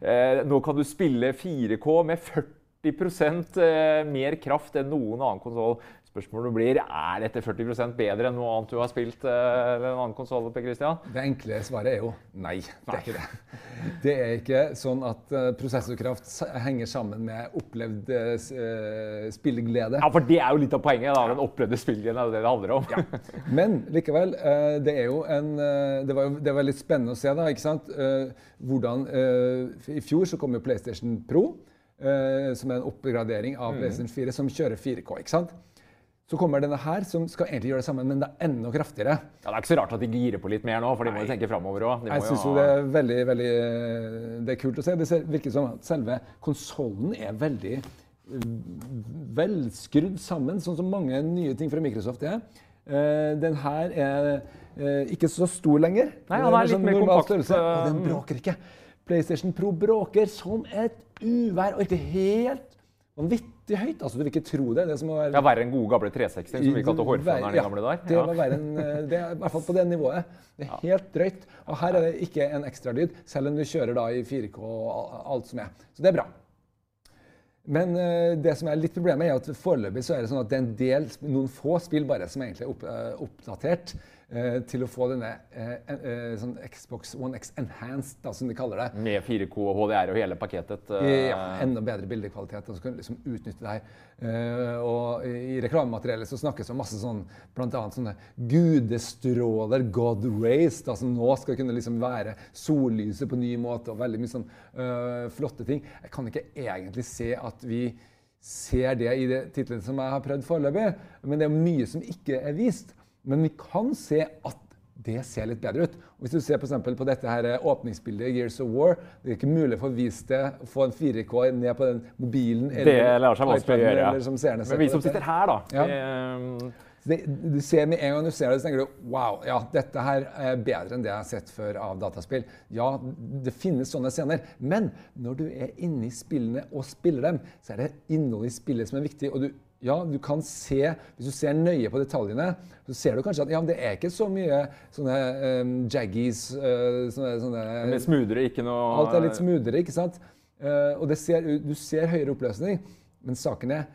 eh, 0.00 0.40
nå 0.48 0.62
kan 0.64 0.78
du 0.78 0.84
spille 0.88 1.34
4K 1.36 1.98
med 2.08 2.24
40 2.24 3.60
eh, 3.60 4.00
mer 4.08 4.38
kraft 4.40 4.80
enn 4.80 4.88
noen 4.94 5.20
annen 5.20 5.44
konsoll. 5.44 5.76
Spørsmålet 6.16 6.54
blir 6.56 6.78
er 6.80 7.18
dette 7.20 7.42
40 7.44 7.90
bedre 7.96 8.30
enn 8.30 8.38
noe 8.38 8.48
annet 8.54 8.70
du 8.72 8.78
har 8.80 8.88
spilt 8.88 9.24
eh, 9.28 9.72
eller 9.74 9.90
en 9.90 9.98
annen 10.06 10.14
konsoll? 10.16 10.46
Det 10.48 11.20
enkle 11.20 11.58
svaret 11.66 11.90
er 11.90 11.98
jo 12.00 12.12
nei. 12.32 12.54
Det 12.86 12.94
er 12.94 13.02
ikke 13.02 13.16
det. 13.16 13.58
Det 14.00 14.14
er 14.14 14.32
ikke 14.38 14.62
sånn 14.80 15.02
at 15.04 15.34
eh, 15.36 15.50
prosessorkraft 15.60 16.30
henger 16.64 16.88
sammen 16.88 17.26
med 17.28 17.58
opplevd 17.60 18.08
eh, 18.16 19.26
spilleglede. 19.34 20.00
Ja, 20.00 20.08
for 20.14 20.24
det 20.24 20.40
er 20.40 20.56
jo 20.56 20.62
litt 20.62 20.78
av 20.78 20.80
poenget. 20.86 21.12
da, 21.12 21.26
Den 21.34 21.44
opplevde 21.44 21.80
spillgleden 21.82 22.22
er 22.22 22.30
jo 22.30 22.34
det 22.38 22.42
det 22.46 22.54
handler 22.54 22.74
om. 22.78 22.88
Men 23.60 23.76
likevel, 23.92 24.32
det 24.86 24.96
er 24.96 25.10
jo 25.10 25.20
en 25.36 25.52
Det 26.08 26.16
var 26.16 26.40
det 26.48 26.56
var 26.56 26.64
litt 26.64 26.80
spennende 26.80 27.12
å 27.12 27.20
se, 27.20 27.28
da. 27.36 27.50
ikke 27.52 27.66
sant? 27.66 27.92
Hvordan 28.64 29.04
I 29.92 30.00
fjor 30.00 30.24
så 30.32 30.40
kom 30.40 30.56
jo 30.56 30.64
PlayStation 30.64 31.20
Pro, 31.28 31.44
som 32.00 32.72
er 32.72 32.80
en 32.80 32.88
oppgradering 32.88 33.60
av 33.60 33.76
PlayStation 33.76 34.08
4, 34.12 34.32
som 34.40 34.48
kjører 34.52 34.80
4K. 34.80 35.20
ikke 35.20 35.36
sant? 35.36 35.52
Så 36.26 36.38
kommer 36.40 36.58
denne 36.58 36.78
her, 36.82 37.04
som 37.06 37.28
skal 37.30 37.46
egentlig 37.46 37.70
gjøre 37.70 37.82
det 37.84 37.86
samme, 37.86 38.02
men 38.02 38.18
det 38.18 38.26
er 38.26 38.48
enda 38.48 38.70
kraftigere. 38.74 39.14
Ja, 39.44 39.46
Det 39.46 39.52
er 39.52 39.60
ikke 39.62 39.70
så 39.70 39.76
rart 39.78 39.92
at 39.94 40.00
de 40.02 40.08
girer 40.10 40.40
på 40.42 40.50
litt 40.50 40.64
mer 40.66 40.80
nå, 40.82 40.88
for 40.98 41.06
de 41.06 41.12
må 41.14 41.22
jo 41.22 41.28
tenke 41.30 41.46
framover 41.46 41.84
òg. 41.86 42.08
Jeg 42.10 42.24
syns 42.26 42.46
jo 42.48 42.54
det 42.56 42.64
er 42.66 42.88
veldig, 42.96 43.18
veldig 43.28 43.50
eh, 43.52 44.16
Det 44.48 44.56
er 44.56 44.58
kult 44.58 44.80
å 44.82 44.86
se. 44.88 44.96
Det 44.98 45.20
virker 45.30 45.54
som 45.54 45.68
at 45.76 45.86
selve 45.86 46.18
konsollen 46.42 47.14
er 47.14 47.38
veldig 47.38 47.76
velskrudd 49.36 50.16
sammen, 50.18 50.58
sånn 50.62 50.78
som 50.80 50.88
mange 50.90 51.20
nye 51.22 51.54
ting 51.58 51.70
fra 51.70 51.82
Microsoft 51.84 52.24
er. 52.26 52.40
Eh, 52.86 53.32
den 53.42 53.56
her 53.62 53.94
er 53.94 54.28
eh, 54.34 55.14
ikke 55.14 55.30
så 55.30 55.46
stor 55.50 55.82
lenger. 55.82 56.12
Nei, 56.30 56.38
Den 56.40 56.46
han 56.48 56.54
er 56.58 56.66
litt 56.68 56.74
litt 56.76 56.86
mer 56.88 57.00
kompakt, 57.00 57.30
størrelse, 57.30 57.60
Og 57.60 57.86
den 57.90 58.00
eh, 58.00 58.08
bråker 58.10 58.40
ikke. 58.42 58.56
PlayStation 59.06 59.54
Pro 59.54 59.70
bråker 59.70 60.30
som 60.30 60.66
et 60.74 60.98
uvær, 61.22 61.76
og 61.76 61.86
ikke 61.86 61.98
helt 62.10 62.75
vanvittig 63.16 63.78
høyt. 63.80 64.02
Altså, 64.04 64.18
du 64.18 64.22
vil 64.24 64.30
ikke 64.32 64.44
tro 64.44 64.66
det. 64.76 64.84
det 64.90 64.96
være 65.00 65.30
Det 65.32 65.38
er 65.40 65.44
verre 65.46 65.64
enn 65.64 65.72
gode 65.72 65.90
gamle 65.94 66.10
360, 66.12 66.50
som 66.52 66.74
vi 66.76 66.82
kalte 66.84 67.06
hårføneren 67.08 67.54
i 67.54 67.56
Ja, 67.56 67.62
gamle. 67.64 67.84
Det 68.06 68.12
Ja. 68.16 68.24
var 68.26 68.34
verre 68.36 68.58
enn 68.58 68.78
eh, 68.78 69.02
det. 69.08 69.18
er 69.20 69.30
I 69.32 69.38
hvert 69.40 69.52
fall 69.52 69.62
på 69.62 69.74
det 69.74 69.86
nivået. 69.88 70.24
Det 70.58 70.66
er 70.68 70.80
helt 70.82 71.12
drøyt. 71.14 71.46
Og 71.66 71.76
her 71.80 71.94
er 71.96 72.00
det 72.00 72.20
ikke 72.28 72.50
en 72.52 72.64
ekstralyd, 72.64 73.10
selv 73.24 73.48
om 73.48 73.56
du 73.56 73.62
kjører 73.62 73.94
da 73.94 74.06
i 74.12 74.22
4K 74.22 74.58
og 74.58 75.22
alt 75.32 75.46
som 75.46 75.58
er. 75.60 75.70
Så 75.94 76.02
det 76.02 76.08
er 76.12 76.18
bra. 76.20 76.26
Men 77.66 77.96
eh, 77.96 78.36
det 78.36 78.56
som 78.58 78.68
er 78.68 78.76
litt 78.76 78.94
problemet, 78.94 79.26
er 79.26 79.34
at 79.40 79.48
foreløpig 79.56 80.04
så 80.04 80.14
er 80.14 80.20
det 80.22 80.30
sånn 80.30 80.40
at 80.44 80.48
det 80.48 80.54
er 80.58 80.62
en 80.62 80.74
del, 80.76 81.08
noen 81.26 81.48
få 81.48 81.80
spill 81.82 82.04
bare 82.06 82.28
som 82.28 82.42
egentlig 82.42 82.62
er 82.68 82.86
eh, 82.92 83.14
oppdatert 83.24 83.96
til 84.66 84.82
å 84.82 84.88
få 84.90 85.06
denne 85.12 85.28
eh, 85.54 85.76
eh, 85.86 86.32
sånn 86.40 86.56
Xbox 86.66 87.12
One 87.14 87.38
X 87.38 87.52
Enhanced, 87.60 88.18
da, 88.24 88.32
som 88.34 88.48
de 88.50 88.56
kaller 88.58 88.80
det. 88.82 88.86
Med 89.06 89.22
4K 89.22 89.54
og 89.62 89.76
HDR 89.84 90.10
og 90.10 90.18
hele 90.18 90.34
pakketet. 90.40 90.90
eh, 90.98 91.28
Ja, 91.28 91.38
enda 91.62 91.80
bedre 91.80 92.08
bildekvalitet. 92.10 92.66
Og 92.68 92.74
så 92.74 92.82
kan 92.82 92.96
du 92.96 92.98
liksom 93.02 93.20
utnytte 93.22 93.62
det 93.62 93.76
her. 93.76 93.84
Eh, 94.18 94.80
og 94.82 95.22
i 95.30 95.60
reklamemateriellet 95.62 96.26
så 96.26 96.40
snakkes 96.40 96.66
det 96.66 96.74
om 96.74 96.82
masse 96.82 96.98
sånn, 96.98 97.22
annet 97.54 97.94
sånne 98.00 98.16
gudestråler, 98.36 99.86
God 99.94 100.26
rays, 100.42 100.80
da, 100.82 100.96
som 100.98 101.14
nå 101.14 101.30
skal 101.40 101.58
kunne 101.58 101.76
liksom 101.76 102.00
være 102.02 102.34
sollyset 102.56 103.30
på 103.30 103.38
ny 103.38 103.54
måte, 103.62 103.92
og 103.94 104.00
veldig 104.02 104.20
mye 104.24 104.32
sånn 104.34 104.46
øh, 104.74 105.30
flotte 105.38 105.66
ting. 105.68 105.82
Jeg 106.02 106.10
kan 106.14 106.26
ikke 106.30 106.46
egentlig 106.56 107.06
se 107.06 107.30
at 107.38 107.62
vi 107.66 107.84
ser 108.46 108.94
det 108.98 109.14
i 109.18 109.26
det 109.30 109.40
titlene 109.54 109.82
som 109.82 109.98
jeg 110.02 110.12
har 110.12 110.22
prøvd 110.22 110.44
foreløpig, 110.46 110.90
men 111.26 111.40
det 111.40 111.48
er 111.48 111.54
mye 111.56 111.86
som 111.90 112.02
ikke 112.02 112.42
er 112.42 112.54
vist. 112.58 112.92
Men 113.26 113.42
vi 113.46 113.50
kan 113.58 113.92
se 113.98 114.22
at 114.26 114.62
det 115.06 115.20
ser 115.28 115.46
litt 115.50 115.60
bedre 115.62 115.86
ut. 115.86 115.94
Og 116.16 116.24
hvis 116.24 116.32
du 116.34 116.40
ser 116.42 116.58
på, 116.58 116.66
på 116.66 117.06
dette 117.06 117.28
her 117.30 117.46
eh, 117.52 117.66
åpningsbildet 117.68 118.32
Gears 118.34 118.56
of 118.64 118.72
War, 118.74 118.96
det 119.22 119.34
er 119.34 119.36
ikke 119.36 119.50
mulig 119.52 119.78
for 119.78 119.90
å 119.90 119.92
få 119.92 119.98
vist 119.98 120.32
det, 120.32 120.40
få 120.72 120.86
en 120.86 120.96
4K 120.96 121.44
ned 121.54 121.76
på 121.78 121.90
den 121.90 122.00
mobilen 122.22 122.72
Det 122.72 122.96
lar 123.22 123.38
seg 123.38 123.50
vanskelig 123.52 123.84
gjøre. 123.84 124.08
eller 124.08 124.24
som 124.24 124.38
Men 124.40 124.82
vi 124.82 124.88
som 124.90 125.04
sitter 125.04 125.26
her, 125.28 125.52
da 125.52 125.62
Ja. 125.76 125.86
eh, 125.86 126.72
Det, 127.06 127.20
du 127.26 127.60
ser 127.62 127.86
Med 127.86 128.00
en 128.02 128.16
gang 128.16 128.24
du 128.26 128.32
ser 128.34 128.50
det, 128.50 128.58
så 128.60 128.66
tenker 128.66 128.82
du 128.82 129.10
wow, 129.12 129.38
ja, 129.46 129.60
dette 129.72 130.02
her 130.08 130.24
er 130.42 130.56
bedre 130.56 130.96
enn 130.96 131.04
det 131.04 131.12
jeg 131.12 131.20
har 131.20 131.28
sett 131.28 131.52
før 131.54 131.76
av 131.78 132.00
dataspill. 132.02 132.42
Ja, 132.74 132.88
det 133.44 133.54
finnes 133.54 133.92
sånne 133.94 134.10
scener, 134.10 134.42
men 134.58 134.90
når 135.14 135.38
du 135.38 135.44
er 135.46 135.70
inne 135.76 136.08
i 136.08 136.10
spillene 136.10 136.64
og 136.72 136.82
spiller 136.88 137.28
dem, 137.28 137.38
så 137.62 137.76
er 137.76 137.84
det 137.84 137.92
innholdet 138.16 138.50
i 138.50 138.56
spillet 138.56 138.90
som 138.90 138.98
er 138.98 139.06
viktig. 139.06 139.30
og 139.30 139.44
du 139.44 139.52
ja, 139.84 139.96
du 140.08 140.16
kan 140.22 140.40
se, 140.42 140.94
Hvis 141.16 141.28
du 141.28 141.34
ser 141.34 141.56
nøye 141.56 141.90
på 141.92 142.00
detaljene, 142.00 142.54
så 142.86 142.96
ser 142.96 143.16
du 143.16 143.24
kanskje 143.26 143.44
at 143.44 143.52
ja, 143.52 143.60
det 143.66 143.76
er 143.76 143.98
ikke 143.98 144.12
så 144.14 144.28
mye 144.32 144.62
sånne 144.94 145.18
um, 145.60 145.74
jaggies 145.92 146.48
uh, 146.56 147.04
sånne, 147.12 147.34
sånne 147.42 147.66
Litt 147.92 148.06
smoothere, 148.06 148.46
ikke 148.50 148.64
noe 148.66 148.88
Alt 149.02 149.18
er 149.18 149.26
litt 149.26 149.38
smoothere, 149.38 149.84
ikke 149.84 149.94
sant? 149.94 150.18
Uh, 150.62 150.96
og 150.96 151.10
det 151.10 151.20
ser, 151.20 151.44
du 151.60 151.74
ser 151.76 152.08
høyere 152.08 152.32
oppløsning, 152.32 152.80
men 153.26 153.38
saken 153.38 153.76
er 153.76 153.86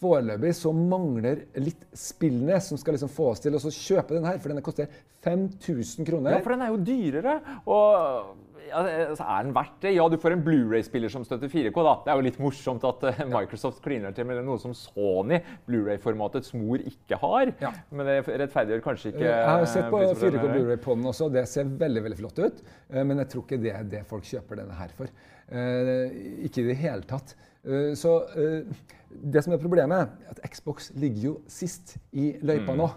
Foreløpig 0.00 0.54
så 0.56 0.70
mangler 0.72 1.42
litt 1.60 1.82
spillene 1.96 2.56
som 2.64 2.78
skal 2.80 2.96
liksom 2.96 3.10
få 3.12 3.34
oss 3.34 3.42
til 3.44 3.56
å 3.56 3.60
kjøpe 3.60 4.14
den 4.16 4.24
her, 4.24 4.38
for 4.40 4.48
denne 4.48 4.64
koster 4.64 4.88
5000 5.26 6.08
kroner. 6.08 6.38
Ja, 6.38 6.40
for 6.40 6.54
den 6.54 6.64
er 6.64 6.70
jo 6.72 6.78
dyrere. 6.86 7.34
Og 7.68 8.30
altså, 8.74 9.24
er 9.24 9.42
den 9.46 9.54
verdt 9.54 9.76
det? 9.82 9.92
Ja, 9.96 10.04
du 10.08 10.16
får 10.20 10.32
en 10.36 10.42
Blu-ray-spiller 10.46 11.10
som 11.12 11.24
støtter 11.26 11.48
4K. 11.52 11.74
da. 11.86 11.94
Det 12.04 12.12
er 12.12 12.16
jo 12.20 12.24
litt 12.26 12.38
morsomt 12.42 12.84
at 12.88 13.02
uh, 13.08 13.20
Microsoft 13.30 13.82
kliner 13.84 14.14
til 14.16 14.24
med 14.28 14.40
noe 14.46 14.58
som 14.62 14.72
Sony, 14.76 15.40
Blu-ray-formatets 15.68 16.54
mor, 16.58 16.78
ikke 16.84 17.18
har. 17.22 17.52
Ja. 17.62 17.72
Men 17.90 18.06
det 18.06 18.18
rettferdiggjør 18.28 18.84
kanskje 18.84 19.12
ikke 19.14 19.26
Jeg 19.26 19.48
har 19.50 19.66
sett 19.70 19.90
på 19.92 20.02
4K. 20.14 20.44
Blu-ray 20.46 20.80
på 20.84 20.96
den 20.98 21.10
også. 21.10 21.30
Det 21.32 21.46
ser 21.50 21.64
veldig 21.80 22.02
veldig 22.08 22.20
flott 22.22 22.38
ut. 22.44 22.62
eh, 22.90 23.02
Men 23.04 23.18
jeg 23.24 23.28
tror 23.34 23.44
ikke 23.46 23.60
det 23.62 23.74
er 23.74 23.84
det 23.96 24.04
folk 24.10 24.24
kjøper 24.28 24.62
denne 24.62 24.78
her 24.78 24.92
for. 24.96 25.10
Eh, 25.50 26.18
Ikke 26.46 26.62
i 26.62 26.68
det 26.70 26.76
hele 26.82 27.02
tatt. 27.08 27.34
Eh, 27.64 27.92
Så 27.98 28.12
eh, 28.36 28.62
det 29.10 29.42
som 29.44 29.52
er 29.52 29.58
problemet, 29.58 30.08
er 30.22 30.30
at 30.30 30.44
Xbox 30.52 30.92
ligger 30.94 31.22
jo 31.30 31.32
sist 31.50 31.96
i 32.12 32.36
løypa 32.42 32.72
Mm. 32.72 32.78
nå. 32.84 32.90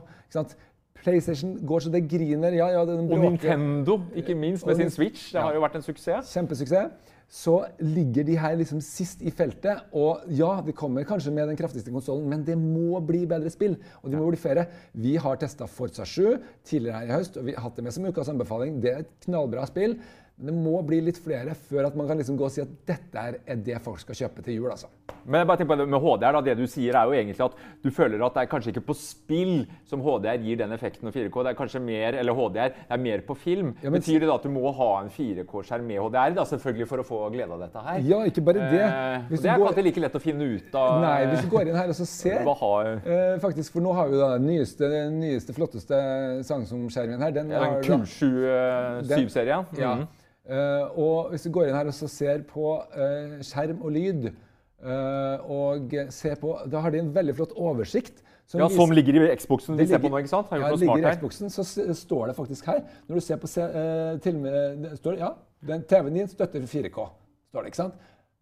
PlayStation 1.03 1.57
går 1.67 1.79
så 1.85 1.91
det 1.93 2.05
griner. 2.09 2.53
Ja, 2.57 2.67
ja, 2.73 2.85
den 2.85 3.09
Og. 3.11 3.19
Nintendo, 3.19 3.99
ikke 4.15 4.35
minst, 4.35 4.65
med 4.65 4.75
Og- 4.75 4.81
sin 4.81 4.89
Switch. 4.89 5.31
Det 5.33 5.41
har 5.41 5.53
jo 5.53 5.61
vært 5.61 5.75
en 5.75 5.81
suksess. 5.85 6.31
Kjempesuksess. 6.33 6.91
Så 7.33 7.63
ligger 7.79 8.23
de 8.27 8.35
her 8.37 8.55
liksom 8.59 8.79
sist 8.81 9.21
i 9.25 9.31
feltet. 9.31 9.79
Og 9.93 10.19
ja, 10.29 10.61
de 10.61 10.71
kommer 10.71 11.03
kanskje 11.03 11.31
med 11.33 11.47
den 11.49 11.57
kraftigste 11.57 11.89
konsollen, 11.91 12.27
men 12.29 12.43
det 12.45 12.55
må 12.57 12.99
bli 13.01 13.25
bedre 13.25 13.49
spill. 13.49 13.77
Og 14.03 14.11
de 14.11 14.17
må 14.17 14.27
bli 14.29 14.37
flere. 14.37 14.67
Vi 14.93 15.15
har 15.17 15.35
testa 15.41 15.65
Forza 15.65 16.05
7 16.05 16.37
tidligere 16.63 16.99
her 16.99 17.07
i 17.09 17.17
høst, 17.17 17.37
og 17.37 17.45
vi 17.45 17.53
har 17.55 17.63
hatt 17.65 17.75
det 17.75 17.83
med 17.87 17.93
som 17.95 18.05
ukas 18.05 18.29
anbefaling. 18.29 18.79
Det 18.83 18.91
er 18.91 18.99
et 18.99 19.09
knallbra 19.25 19.65
spill. 19.65 19.97
Det 20.35 20.49
må 20.51 20.79
bli 20.81 20.97
litt 21.05 21.19
flere 21.21 21.53
før 21.69 21.85
at 21.91 21.95
man 21.95 22.07
kan 22.09 22.17
liksom 22.17 22.35
gå 22.39 22.47
og 22.47 22.51
si 22.51 22.59
at 22.63 22.69
dette 22.89 23.21
er, 23.21 23.35
det 23.63 23.77
folk 23.85 23.99
skal 24.01 24.15
kjøpe 24.17 24.41
til 24.43 24.55
jul. 24.57 24.71
altså. 24.73 24.87
Men 25.29 25.39
jeg 25.43 25.47
bare 25.47 25.57
tenker 25.61 25.69
på 25.69 25.77
det 25.77 25.85
med 25.93 26.01
HDR, 26.01 26.33
da, 26.33 26.41
det 26.41 26.55
du 26.57 26.63
sier 26.67 26.97
er 26.97 27.05
jo 27.05 27.13
egentlig 27.13 27.43
at 27.45 27.53
du 27.83 27.89
føler 27.93 28.23
at 28.25 28.33
det 28.33 28.41
er 28.41 28.49
kanskje 28.51 28.71
ikke 28.73 28.81
på 28.87 28.95
spill 28.97 29.53
som 29.87 30.01
HDR 30.03 30.41
gir 30.41 30.57
den 30.59 30.73
effekten 30.73 31.07
og 31.07 31.13
4K. 31.13 31.37
Det 31.45 31.51
er 31.53 31.59
kanskje 31.59 31.81
mer, 31.85 32.17
eller 32.19 32.33
HDR, 32.33 32.73
det 32.73 32.97
er 32.97 32.97
mer 33.05 33.21
på 33.29 33.37
film. 33.37 33.75
Ja, 33.83 33.91
men- 33.93 34.01
Betyr 34.01 34.19
det 34.25 34.27
da 34.27 34.35
at 34.35 34.43
du 34.43 34.49
må 34.49 34.73
ha 34.73 34.89
en 35.03 35.11
4K-skjerm 35.13 35.85
med 35.85 36.01
HDR, 36.01 36.33
da, 36.35 36.43
selvfølgelig 36.49 36.87
for 36.89 36.97
å 36.97 37.05
få 37.07 37.21
glede 37.31 37.53
av 37.53 37.61
dette 37.67 37.85
her? 37.85 38.01
Ja, 38.09 38.19
ikke 38.25 38.43
bare 38.49 38.65
det. 38.73 38.81
Eh, 38.81 39.29
det 39.29 39.45
er 39.45 39.57
går- 39.61 39.69
ikke 39.77 39.83
like 39.85 40.01
lett 40.01 40.17
å 40.17 40.23
finne 40.25 40.49
ut 40.57 40.75
av. 40.75 40.97
Nei, 41.05 41.25
hvis 41.29 41.45
du 41.45 41.49
går 41.53 41.69
inn 41.69 41.75
her 41.77 41.93
og 41.93 41.95
så 42.01 42.05
ser 42.09 42.43
har 42.43 42.91
eh, 43.05 43.37
faktisk, 43.39 43.71
For 43.77 43.81
nå 43.85 43.93
har 43.93 44.09
vi 44.09 44.17
da 44.17 44.33
den 44.39 44.47
nyeste, 44.49 44.89
den 44.89 45.19
nyeste 45.21 45.53
flotteste 45.53 45.93
Samsung-skjermen 46.43 47.21
her. 47.21 47.31
Den 47.31 47.49
ja, 47.53 47.63
den 47.79 48.03
Q7-serien? 48.03 49.65
Ja. 49.77 49.95
Mhm. 49.95 50.01
Eh, 50.01 50.19
og 50.99 51.29
hvis 51.31 51.45
du 51.47 51.53
går 51.55 51.65
inn 51.69 51.77
her 51.77 51.87
og 51.87 51.95
så 51.95 52.07
ser 52.11 52.41
på 52.47 52.75
eh, 52.99 53.37
skjerm 53.47 53.79
og 53.79 53.91
lyd, 53.95 54.27
eh, 54.83 55.37
og 55.47 55.95
ser 56.11 56.35
på 56.41 56.49
Da 56.71 56.77
har 56.83 56.91
de 56.91 56.99
en 56.99 57.15
veldig 57.15 57.35
flott 57.37 57.53
oversikt. 57.55 58.19
ja, 58.53 58.69
som 58.69 58.91
ligger 58.91 59.13
i 59.21 59.35
Xboxen 59.39 59.77
vi 59.77 59.81
ligger, 59.83 59.95
ser 59.95 60.01
på 60.03 60.09
nå, 60.11 60.17
ikke 60.19 60.29
sant? 60.33 60.47
Har 60.51 60.57
ja, 60.59 60.75
ligger 60.75 60.97
i. 60.97 61.15
Xboxen, 61.15 61.49
så 61.49 61.63
står 61.95 62.27
det 62.27 62.35
faktisk 62.35 62.65
her. 62.67 62.83
Når 63.07 63.15
du 63.15 63.21
ser 63.23 63.35
på 63.39 63.47
eh, 63.47 64.19
til 64.19 64.35
og 64.35 64.41
med, 64.43 64.77
det 64.83 64.97
står, 64.99 65.13
ja, 65.21 65.31
den 65.67 65.83
TV-en 65.87 66.13
din 66.19 66.27
støtter 66.27 66.59
4K. 66.59 66.99
står 67.49 67.61
det, 67.61 67.67
ikke 67.71 67.83
sant? 67.83 67.93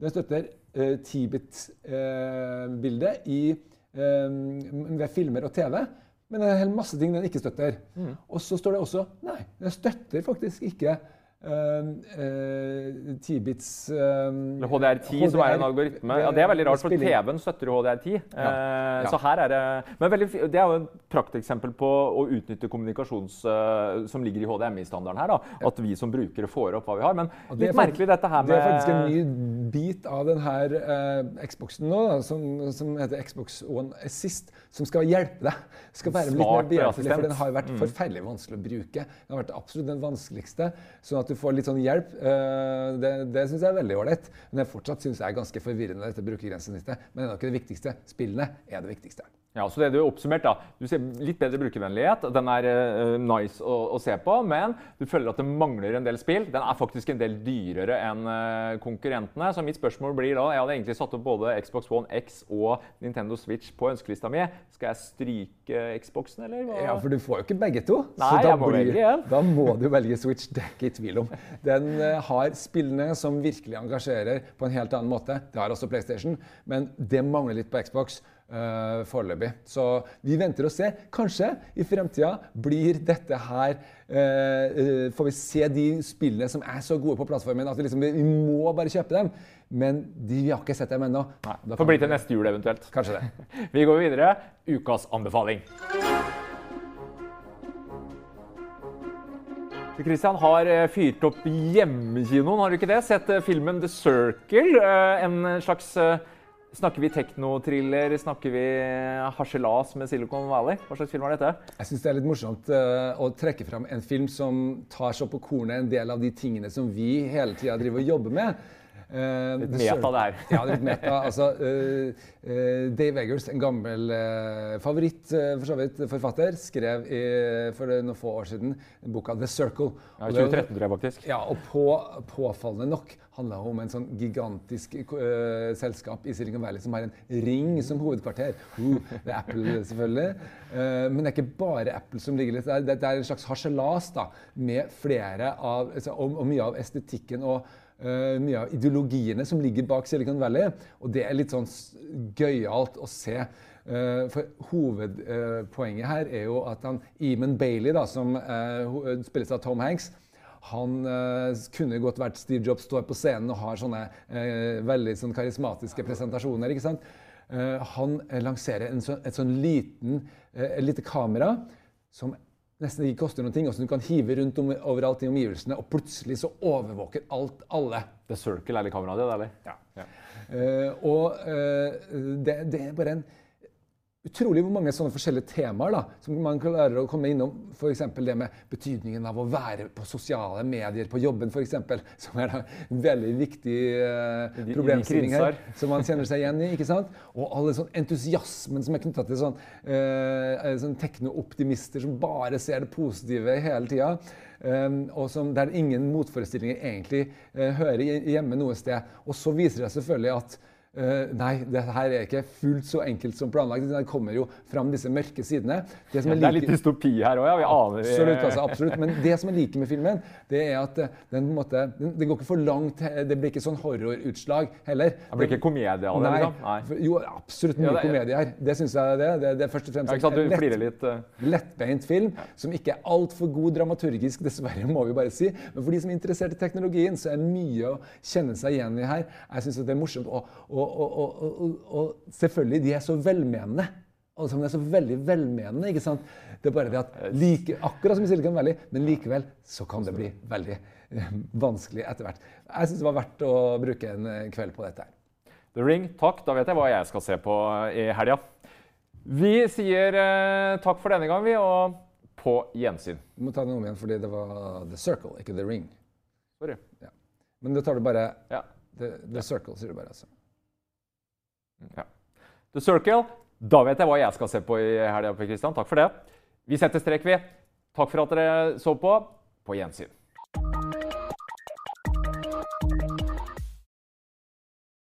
Den 0.01 0.09
støtter 0.09 0.41
uh, 0.77 0.97
10-bit-bildet 1.05 3.15
i 3.29 3.53
eh, 3.93 4.29
ved 4.97 5.09
filmer 5.13 5.41
og 5.45 5.53
TV. 5.53 5.85
Men 6.31 6.41
det 6.41 6.47
er 6.47 6.53
en 6.55 6.63
hel 6.63 6.73
masse 6.73 6.97
ting 6.97 7.13
den 7.13 7.27
ikke 7.27 7.43
støtter. 7.43 7.71
Mm. 7.93 8.15
Og 8.31 8.41
så 8.41 8.57
står 8.57 8.71
det 8.73 8.81
også 8.81 9.05
Nei, 9.27 9.41
den 9.61 9.71
støtter 9.75 10.21
faktisk 10.25 10.63
ikke 10.63 10.97
eh, 11.43 13.17
10-bits 13.17 13.69
Eller 13.91 14.67
HDR10, 14.67 15.31
som 15.33 15.41
er 15.41 15.55
en 15.55 15.65
algoritme. 15.65 16.17
Ja, 16.21 16.31
Det 16.31 16.43
er 16.43 16.49
veldig 16.51 16.65
rart, 16.67 16.83
for. 16.83 16.89
TV-en 16.91 17.39
støtter 17.41 17.71
jo 17.71 17.79
HDR10. 17.81 18.15
Eh, 18.15 18.21
Ja. 18.41 19.09
Så 19.09 19.17
her 19.17 19.39
er 19.39 19.47
det 19.49 19.61
Men 19.99 20.11
veldig, 20.11 20.27
det 20.51 20.59
er 20.59 20.65
jo 20.69 20.75
et 20.83 20.89
prakteksempel 21.09 21.73
på 21.73 21.87
å 22.21 22.27
utnytte 22.29 22.69
kommunikasjons... 22.69 23.41
Uh, 23.45 24.05
som 24.11 24.23
ligger 24.23 24.43
i 24.43 24.47
HDMI-standarden 24.49 25.19
her. 25.19 25.27
da, 25.27 25.37
At 25.67 25.79
vi 25.81 25.95
som 25.95 26.11
brukere 26.11 26.47
får 26.49 26.77
opp 26.79 26.85
hva 26.89 26.97
vi 26.99 27.05
har. 27.05 27.15
Men 27.17 27.29
litt 27.49 27.59
det 27.59 27.69
er 27.71 27.77
merkelig 27.77 28.07
dette 28.11 28.29
her 28.31 28.45
med 28.45 28.51
Det 28.51 28.57
er 28.57 28.67
faktisk 28.67 28.91
en 28.93 29.03
ny 29.09 29.69
bit 29.73 30.05
av 30.09 30.25
denne 30.29 31.45
Xboxen 31.51 31.89
nå, 31.89 32.01
da, 32.09 32.17
som, 32.25 32.43
som 32.75 32.93
heter 32.99 33.21
Xbox 33.25 33.61
One 33.67 33.97
Assist, 34.05 34.51
som 34.73 34.87
skal 34.89 35.07
hjelpe 35.09 35.45
deg. 35.47 35.79
Skal 35.97 36.15
være 36.15 36.33
litt 36.35 36.41
mer 36.41 36.69
behjelpelig, 36.69 37.09
for 37.11 37.25
den 37.27 37.37
har 37.41 37.55
vært 37.55 37.71
forferdelig 37.79 38.25
vanskelig 38.25 38.59
å 38.59 38.63
bruke. 38.67 39.05
Den 39.05 39.35
har 39.35 39.41
vært 39.43 39.55
absolutt 39.57 39.89
den 39.89 40.03
vanskeligste. 40.03 40.71
Sånn 41.05 41.21
at 41.21 41.30
du 41.31 41.35
får 41.39 41.57
litt 41.57 41.69
sånn 41.69 41.81
hjelp, 41.81 42.13
eh, 42.19 42.87
det, 43.01 43.11
det 43.33 43.47
syns 43.49 43.63
jeg 43.63 43.71
er 43.71 43.79
veldig 43.81 43.99
ålreit. 44.03 44.31
Men 44.51 44.63
jeg 44.65 44.73
fortsatt 44.73 45.07
syns 45.07 45.21
jeg 45.23 45.27
er 45.29 45.37
ganske 45.41 45.63
forvirrende, 45.63 46.11
dette 46.11 46.25
brukergrensesnittet. 46.27 47.11
Men 47.11 47.23
det 47.23 47.29
er 47.29 47.35
nok 47.35 47.45
det 47.47 47.55
viktigste. 47.59 47.95
Spillene 48.11 48.51
er 48.67 48.83
det 48.83 48.91
viktigste. 48.95 49.27
Ja, 49.51 49.65
så 49.67 49.81
det 49.81 49.89
du 49.91 49.97
har 49.99 50.07
oppsummert 50.07 50.45
da, 50.45 50.53
Du 50.79 50.85
ser 50.87 51.01
litt 51.19 51.39
bedre 51.41 51.59
brukervennlighet. 51.59 52.23
Den 52.31 52.47
er 52.53 52.67
uh, 52.71 53.15
nice 53.19 53.59
å, 53.59 53.77
å 53.91 53.99
se 53.99 54.13
på, 54.23 54.37
men 54.47 54.77
du 54.95 55.03
føler 55.09 55.33
at 55.33 55.41
det 55.41 55.45
mangler 55.47 55.97
en 55.99 56.07
del 56.07 56.19
spill. 56.21 56.45
Den 56.53 56.63
er 56.63 56.77
faktisk 56.79 57.11
en 57.11 57.19
del 57.19 57.35
dyrere 57.43 57.97
enn 58.07 58.23
uh, 58.29 58.79
konkurrentene. 58.83 59.51
Så 59.51 59.65
mitt 59.67 59.79
spørsmål 59.79 60.15
blir 60.15 60.37
da 60.39 60.47
Jeg 60.53 60.63
hadde 60.63 60.77
egentlig 60.77 60.95
satt 61.01 61.17
opp 61.17 61.25
både 61.25 61.57
Xbox 61.65 61.91
One 61.91 62.07
X 62.21 62.41
og 62.47 62.85
Nintendo 63.03 63.35
Switch 63.39 63.75
på 63.75 63.91
ønskelista 63.91 64.31
mi. 64.31 64.45
Skal 64.71 64.93
jeg 64.93 65.01
stryke 65.03 65.83
Xboxen, 66.05 66.47
eller? 66.47 66.63
Hva? 66.69 66.79
Ja, 66.87 66.97
for 67.03 67.11
du 67.11 67.19
får 67.19 67.41
jo 67.41 67.47
ikke 67.49 67.61
begge 67.67 67.83
to. 67.91 68.01
Nei, 68.23 68.33
jeg 68.47 68.63
må 68.63 68.71
velge 68.71 68.97
igjen. 69.03 69.27
Da 69.35 69.43
må 69.51 69.67
du 69.81 69.87
velge 69.91 70.19
Switch, 70.21 70.47
det 70.55 70.63
er 70.63 70.75
ikke 70.77 70.93
i 70.93 70.97
tvil 71.01 71.25
om. 71.25 71.39
Den 71.67 71.91
uh, 71.99 72.21
har 72.31 72.55
spillene 72.55 73.11
som 73.19 73.43
virkelig 73.43 73.81
engasjerer 73.83 74.45
på 74.55 74.69
en 74.69 74.79
helt 74.79 74.95
annen 74.95 75.11
måte. 75.11 75.41
Det 75.51 75.59
har 75.59 75.75
også 75.75 75.91
PlayStation, 75.91 76.39
men 76.63 76.87
det 76.95 77.25
mangler 77.27 77.59
litt 77.59 77.73
på 77.73 77.83
Xbox 77.83 78.21
uh, 78.51 79.01
foreløpig. 79.07 79.51
Så 79.67 79.85
vi 80.25 80.37
venter 80.39 80.67
og 80.67 80.73
ser. 80.73 81.07
Kanskje 81.13 81.53
i 81.75 81.85
fremtida 81.87 82.33
blir 82.51 82.99
dette 83.07 83.37
her 83.47 83.77
uh, 84.11 85.07
Får 85.15 85.29
vi 85.29 85.33
se 85.35 85.67
de 85.71 85.87
spillene 86.05 86.49
som 86.51 86.63
er 86.65 86.83
så 86.85 86.99
gode 87.01 87.17
på 87.19 87.27
plattformen 87.29 87.67
at 87.71 87.79
vi, 87.79 87.87
liksom, 87.87 88.03
vi 88.03 88.25
må 88.27 88.71
bare 88.75 88.91
kjøpe 88.91 89.15
dem. 89.15 89.31
Men 89.71 90.03
de, 90.15 90.41
vi 90.43 90.51
har 90.51 90.59
ikke 90.59 90.75
sett 90.75 90.91
dem 90.91 91.07
ennå. 91.07 91.23
Får 91.79 91.87
bli 91.87 91.99
til 92.01 92.11
neste 92.11 92.35
jul 92.35 92.47
eventuelt. 92.49 92.89
Kanskje 92.91 93.21
det. 93.21 93.47
Vi 93.75 93.85
går 93.87 94.01
videre. 94.01 94.33
Ukas 94.67 95.07
anbefaling. 95.15 95.63
Christian 100.01 100.35
har 100.41 100.67
fyrt 100.91 101.23
opp 101.27 101.43
hjemmekinoen, 101.45 102.59
har 102.59 102.71
du 102.71 102.77
ikke 102.79 102.89
det? 102.89 102.99
Sett 103.05 103.29
filmen 103.45 103.79
The 103.83 103.89
Circle. 103.91 104.81
En 105.23 105.45
slags 105.63 105.93
Snakker 106.71 107.01
vi 107.01 107.09
teknotriller? 107.11 108.13
Snakker 108.17 108.49
vi 108.49 108.61
harselas 109.35 109.89
med 109.99 110.07
Silicon 110.07 110.45
Valley? 110.47 110.77
Hva 110.87 110.95
slags 110.95 111.11
film 111.11 111.25
er 111.27 111.33
dette? 111.35 111.73
Jeg 111.81 111.89
syns 111.89 112.05
det 112.05 112.09
er 112.11 112.15
litt 112.15 112.29
morsomt 112.29 112.69
uh, 112.71 113.19
å 113.19 113.27
trekke 113.35 113.65
fram 113.67 113.89
en 113.91 114.03
film 114.05 114.29
som 114.31 114.61
tar 114.93 115.11
så 115.17 115.27
på 115.27 115.41
kornet 115.43 115.81
en 115.81 115.89
del 115.91 116.13
av 116.15 116.23
de 116.23 116.29
tingene 116.31 116.71
som 116.71 116.87
vi 116.95 117.25
hele 117.27 117.57
tida 117.59 117.75
driver 117.81 117.99
og 117.99 118.13
jobber 118.13 118.37
med. 118.39 118.61
Uh, 119.11 119.59
Litt 119.59 119.73
meta, 119.75 120.11
det 120.15 120.21
her. 120.23 120.35
Ja, 120.55 120.61
litt 120.69 120.83
meta. 120.87 121.15
Altså, 121.27 121.49
eh, 121.59 122.27
eh, 122.45 122.85
Dave 122.95 123.19
Eggers, 123.25 123.49
en 123.51 123.59
gammel 123.59 124.13
favoritt 124.83 125.33
eh, 125.35 125.55
for 125.57 125.67
så 125.67 125.75
vidt 125.79 125.99
forfatter, 126.11 126.55
skrev 126.59 127.03
i, 127.11 127.23
for 127.75 127.91
noen 127.91 128.15
få 128.15 128.37
år 128.39 128.47
siden 128.53 128.71
boka 129.11 129.35
The 129.35 129.49
Circle. 129.51 129.91
Ja, 130.19 130.29
Og 130.29 130.37
det- 130.37 130.45
2013, 130.47 130.71
tror 130.77 130.85
jeg 130.87 130.93
faktisk. 130.95 131.27
ja, 131.27 131.41
og 131.43 131.59
på, 131.67 131.85
påfallende 132.31 132.87
nok 132.93 133.17
handla 133.37 133.59
om 133.63 133.79
en 133.79 133.89
sånn 133.91 134.07
gigantisk 134.19 134.95
uh, 135.13 135.71
selskap 135.79 136.25
i 136.27 136.33
Silicon 136.35 136.61
Valley 136.65 136.81
som 136.83 136.91
har 136.97 137.05
en 137.07 137.13
ring 137.45 137.77
som 137.85 137.99
hovedkvarter. 138.03 138.57
Uh, 138.75 138.97
det 139.23 139.31
er 139.31 139.37
Apple, 139.37 139.75
selvfølgelig. 139.89 140.33
Uh, 140.73 141.05
men 141.07 141.21
det 141.23 141.31
er 141.31 141.35
ikke 141.37 141.55
bare 141.61 141.95
Apple 141.95 142.19
som 142.23 142.35
ligger 142.39 142.57
litt 142.57 142.67
der. 142.67 142.83
Det, 142.83 142.97
det 143.01 143.07
er 143.07 143.21
en 143.21 143.27
slags 143.29 143.47
harselas 143.47 144.11
da, 144.15 144.27
med 144.59 144.91
flere 145.01 145.53
av, 145.57 145.93
altså, 145.95 146.11
og, 146.15 146.35
og 146.43 146.51
mye 146.51 146.65
av 146.65 146.77
estetikken 146.81 147.47
og 147.47 147.61
eh, 147.63 147.80
mye 148.01 148.63
av 148.63 148.71
ideologiene 148.73 149.45
som 149.45 149.59
ligger 149.61 149.85
bak 149.89 150.07
Silicon 150.09 150.39
Valley. 150.41 150.71
Og 151.01 151.11
det 151.13 151.25
er 151.27 151.35
litt 151.37 151.53
sånn 151.53 151.67
gøyalt 152.37 152.97
å 152.97 153.09
se. 153.09 153.37
Eh, 153.85 154.27
for 154.29 154.49
hovedpoenget 154.69 156.05
her 156.05 156.29
er 156.29 156.45
jo 156.45 156.61
at 156.69 156.83
han, 156.85 156.99
Eamon 157.21 157.55
Bailey, 157.57 157.93
da, 157.95 158.05
som 158.09 158.35
eh, 158.37 159.15
spilles 159.25 159.53
av 159.53 159.61
Tom 159.63 159.81
Hanks, 159.81 160.11
han 160.69 160.99
eh, 161.09 161.63
kunne 161.73 161.99
godt 162.03 162.21
vært 162.21 162.37
Steve 162.37 162.61
Jobs, 162.67 162.85
står 162.85 163.07
på 163.09 163.17
scenen 163.17 163.49
og 163.49 163.57
har 163.63 163.81
sånne 163.81 164.03
eh, 164.29 164.83
veldig 164.85 165.15
sånn 165.17 165.33
karismatiske 165.33 166.05
presentasjoner. 166.05 166.73
ikke 166.73 166.85
sant? 166.85 167.07
Eh, 167.49 167.87
han 167.95 168.19
eh, 168.29 168.43
lanserer 168.45 168.91
en 168.91 169.01
sånn, 169.03 169.23
et 169.25 169.37
sånn 169.37 169.57
liten, 169.63 170.21
eh, 170.53 170.77
lite 170.83 171.03
kamera 171.05 171.55
som 172.13 172.35
nesten 172.81 173.07
ikke 173.07 173.23
koster 173.23 173.45
noen 173.45 173.55
ting, 173.55 173.67
og 173.69 173.75
som 173.75 173.85
du 173.85 173.91
kan 173.91 174.03
hive 174.05 174.37
rundt 174.39 174.59
om, 174.61 174.71
overalt 174.93 175.23
i 175.25 175.29
omgivelsene, 175.29 175.77
og 175.77 175.87
plutselig 175.91 176.39
så 176.41 176.51
overvåker 176.59 177.27
alt 177.33 177.63
alle. 177.77 178.01
The 178.29 178.37
Circle 178.39 178.79
er 178.79 178.87
litt 178.87 178.95
kameraet 178.95 179.21
ditt, 179.21 179.33
eller? 179.35 179.53
Ja. 179.67 180.07
Eh, 180.51 181.05
og 181.07 181.37
uh, 181.45 182.17
det, 182.43 182.57
det 182.73 182.81
er 182.89 182.95
bare 182.97 183.15
en 183.17 183.23
utrolig 184.27 184.61
hvor 184.61 184.73
mange 184.75 184.91
sånne 184.93 185.13
forskjellige 185.13 185.49
temaer 185.49 185.95
da, 185.95 186.01
som 186.21 186.37
man 186.45 186.59
klarer 186.61 186.99
å 187.01 187.07
komme 187.09 187.31
innom. 187.33 187.55
F.eks. 187.73 188.03
det 188.21 188.35
med 188.37 188.59
betydningen 188.69 189.25
av 189.25 189.39
å 189.41 189.47
være 189.49 189.87
på 189.95 190.05
sosiale 190.05 190.61
medier 190.67 191.09
på 191.09 191.21
jobben, 191.23 191.49
eksempel, 191.61 192.03
Som 192.21 192.37
er 192.41 192.51
da 192.51 192.61
en 192.61 193.01
veldig 193.01 193.31
viktig 193.39 193.79
eh, 193.97 194.61
problemstilling 194.75 195.33
her. 195.33 195.57
Som 195.77 195.93
man 195.95 196.05
kjenner 196.05 196.29
seg 196.29 196.43
igjen 196.43 196.61
i. 196.61 196.69
ikke 196.75 196.89
sant? 196.89 197.09
Og 197.33 197.49
all 197.49 197.71
den 197.71 197.79
sånn 197.79 197.91
entusiasmen 198.03 198.85
som 198.85 198.97
er 198.97 199.03
knytta 199.07 199.25
til 199.25 199.41
sånn, 199.41 199.57
eh, 199.89 200.69
sånn 200.81 200.97
teknooptimister 201.01 202.05
som 202.05 202.15
bare 202.21 202.61
ser 202.61 202.85
det 202.85 202.93
positive 202.93 203.57
hele 203.65 203.89
tida. 203.89 204.15
Um, 204.61 205.07
og 205.17 205.25
som, 205.33 205.55
der 205.57 205.71
ingen 205.73 206.11
motforestillinger 206.13 206.83
egentlig 206.85 207.23
eh, 207.55 207.71
hører 207.79 208.03
hjemme 208.29 208.59
noe 208.59 208.75
sted. 208.77 209.07
Og 209.25 209.33
så 209.33 209.55
viser 209.57 209.87
det 209.87 209.95
selvfølgelig 209.95 210.35
at 210.35 210.59
eh, 210.97 211.29
nei, 211.37 211.51
det 211.71 211.81
her 211.87 212.11
er 212.11 212.25
ikke 212.25 212.41
fullt 212.59 212.85
så 212.87 213.01
enkelt 213.05 213.35
som 213.37 213.51
planlagt. 213.53 213.87
Det 213.89 214.01
kommer 214.09 214.33
jo 214.35 214.47
fram 214.71 214.91
disse 214.91 215.09
mørke 215.11 215.43
sidene. 215.47 215.81
Det, 216.11 216.23
som 216.25 216.33
Det 216.35 216.43
er 216.47 216.55
litt 216.57 216.67
dystopi 216.69 217.13
her 217.23 217.39
òg, 217.39 217.47
ja. 217.47 217.55
Vi 217.61 217.67
aner 217.67 218.03
Absolutt. 218.05 218.43
altså, 218.49 218.65
absolutt. 218.67 218.97
Men 218.99 219.13
det 219.23 219.37
som 219.39 219.49
jeg 219.51 219.57
liker 219.61 219.79
med 219.83 219.87
filmen, 219.91 220.21
det 220.51 220.61
er 220.69 220.79
at 220.81 220.97
eh, 221.05 221.07
den, 221.31 221.47
på 221.47 221.51
en 221.51 221.55
måte, 221.61 221.85
den, 221.99 222.13
det 222.19 222.27
går 222.29 222.39
ikke 222.41 222.49
for 222.51 222.63
langt. 222.67 222.99
Det 223.01 223.37
blir 223.39 223.51
ikke 223.53 223.63
sånn 223.63 223.79
horrorutslag 223.81 224.69
heller. 224.87 225.15
Det 225.29 225.39
blir 225.39 225.51
ikke 225.51 225.61
komedie 225.63 225.91
av 226.11 226.21
det, 226.21 226.29
Nei. 226.29 226.33
liksom? 226.41 226.55
Nei. 226.65 226.77
For- 226.89 227.01
Jo, 227.01 227.17
absolutt 227.31 227.79
mye 227.81 227.87
Ja, 227.87 227.93
det 227.97 228.03
komedie 228.05 228.35
her. 228.41 228.51
Det 228.59 228.77
syns 228.77 228.93
jeg 228.99 229.17
det. 229.23 229.29
Det, 229.41 229.53
det 229.57 229.65
er 229.67 229.71
først 229.73 229.87
og 229.89 229.95
fremst 229.95 230.13
Ja, 230.13 230.19
sant? 230.19 230.37
en 230.37 230.49
lett- 230.51 230.79
litt. 230.81 231.03
eh. 231.03 231.21
lettbeint 231.47 232.03
film 232.05 232.31
som 232.55 232.71
ikke 232.75 232.93
er 232.95 232.99
altfor 233.05 233.47
god 233.53 233.73
dramaturgisk, 233.79 234.43
dessverre, 234.47 234.85
må 234.89 235.05
vi 235.07 235.13
bare 235.17 235.31
si. 235.33 235.49
Men 235.73 235.83
for 235.83 235.91
de 235.95 235.99
som 236.03 236.11
er 236.11 236.17
interessert 236.19 236.53
i 236.55 236.59
teknologien, 236.59 237.15
så 237.17 237.31
er 237.33 237.39
det 237.41 237.47
mye 237.47 237.93
å 237.95 237.99
kjenne 238.21 238.55
seg 238.59 238.77
igjen 238.77 238.99
i 239.01 239.07
her. 239.07 239.25
Jeg 239.55 239.65
syns 239.67 239.79
det 239.81 239.95
er 239.95 239.99
morsomt. 239.99 240.27
Og, 240.27 240.47
og, 240.69 240.80
og, 240.81 241.17
og, 241.23 241.41
og, 241.65 241.75
og 242.01 242.33
selvfølgelig, 242.37 242.81
de 242.83 242.93
er 242.97 243.03
så 243.05 243.15
velmenende. 243.21 243.85
Alle 244.37 244.49
sammen 244.49 244.65
er 244.65 244.71
så 244.73 244.79
veldig 244.81 245.17
velmenende. 245.27 245.89
ikke 245.91 246.01
sant? 246.03 246.21
Det 246.61 246.69
er 246.71 246.75
bare 246.75 246.89
det 246.93 246.99
at 247.01 247.17
like, 247.35 247.77
Akkurat 247.83 248.17
som 248.17 248.25
i 248.25 248.29
Silicon 248.31 248.55
Valley, 248.55 248.75
men 248.91 249.05
likevel 249.05 249.43
så 249.67 249.85
kan 249.89 250.05
det 250.07 250.13
bli 250.17 250.29
veldig 250.49 250.77
eh, 250.77 251.31
vanskelig 251.61 252.05
etter 252.07 252.25
hvert. 252.27 252.39
Jeg 252.71 252.89
syns 252.91 253.01
det 253.03 253.07
var 253.09 253.17
verdt 253.19 253.43
å 253.45 253.53
bruke 253.83 254.13
en 254.15 254.29
eh, 254.31 254.47
kveld 254.53 254.73
på 254.77 254.85
dette. 254.87 255.05
her. 255.07 255.53
The 255.75 255.85
Ring, 255.87 256.07
takk. 256.19 256.41
Da 256.47 256.55
vet 256.57 256.67
jeg 256.71 256.77
hva 256.79 256.89
jeg 256.91 257.09
skal 257.11 257.25
se 257.27 257.37
på 257.43 257.57
i 257.95 258.07
helga. 258.17 258.39
Vi 259.41 259.53
sier 259.69 260.17
eh, 260.17 260.79
takk 260.83 260.99
for 261.03 261.13
denne 261.13 261.29
gang, 261.29 261.43
vi, 261.45 261.53
og 261.59 261.99
på 262.41 262.55
gjensyn. 262.73 263.19
Du 263.37 263.45
må 263.45 263.53
ta 263.53 263.61
den 263.67 263.75
om 263.77 263.83
igjen, 263.85 263.99
fordi 263.99 264.17
det 264.23 264.29
var 264.31 264.85
The 264.89 264.97
Circle, 264.97 265.35
ikke 265.43 265.53
The 265.53 265.65
Ring. 265.67 265.85
Sorry. 266.61 266.75
Men 267.61 267.77
da 267.77 267.83
tar 267.85 267.99
du 267.99 268.05
bare 268.05 268.31
Ja. 268.49 268.63
The, 268.97 269.11
the 269.31 269.41
Circle, 269.45 269.75
sier 269.77 269.91
du 269.93 269.95
bare. 269.99 270.09
altså. 270.11 270.25
Ja. 271.97 272.05
The 272.73 272.83
Circle. 272.83 273.23
Da 273.61 273.83
vet 273.85 273.99
jeg 273.99 274.09
hva 274.09 274.17
jeg 274.17 274.33
skal 274.33 274.49
se 274.49 274.61
på 274.65 274.79
i 274.81 274.95
helga. 274.97 275.33
Takk 275.35 275.89
for 275.89 275.99
det. 275.99 276.07
Vi 276.65 276.79
setter 276.81 277.03
strek, 277.03 277.25
vi. 277.27 277.37
Takk 277.97 278.09
for 278.09 278.23
at 278.23 278.33
dere 278.33 278.79
så 278.81 278.95
på. 278.97 279.13
På 279.67 279.77
gjensyn. 279.77 280.09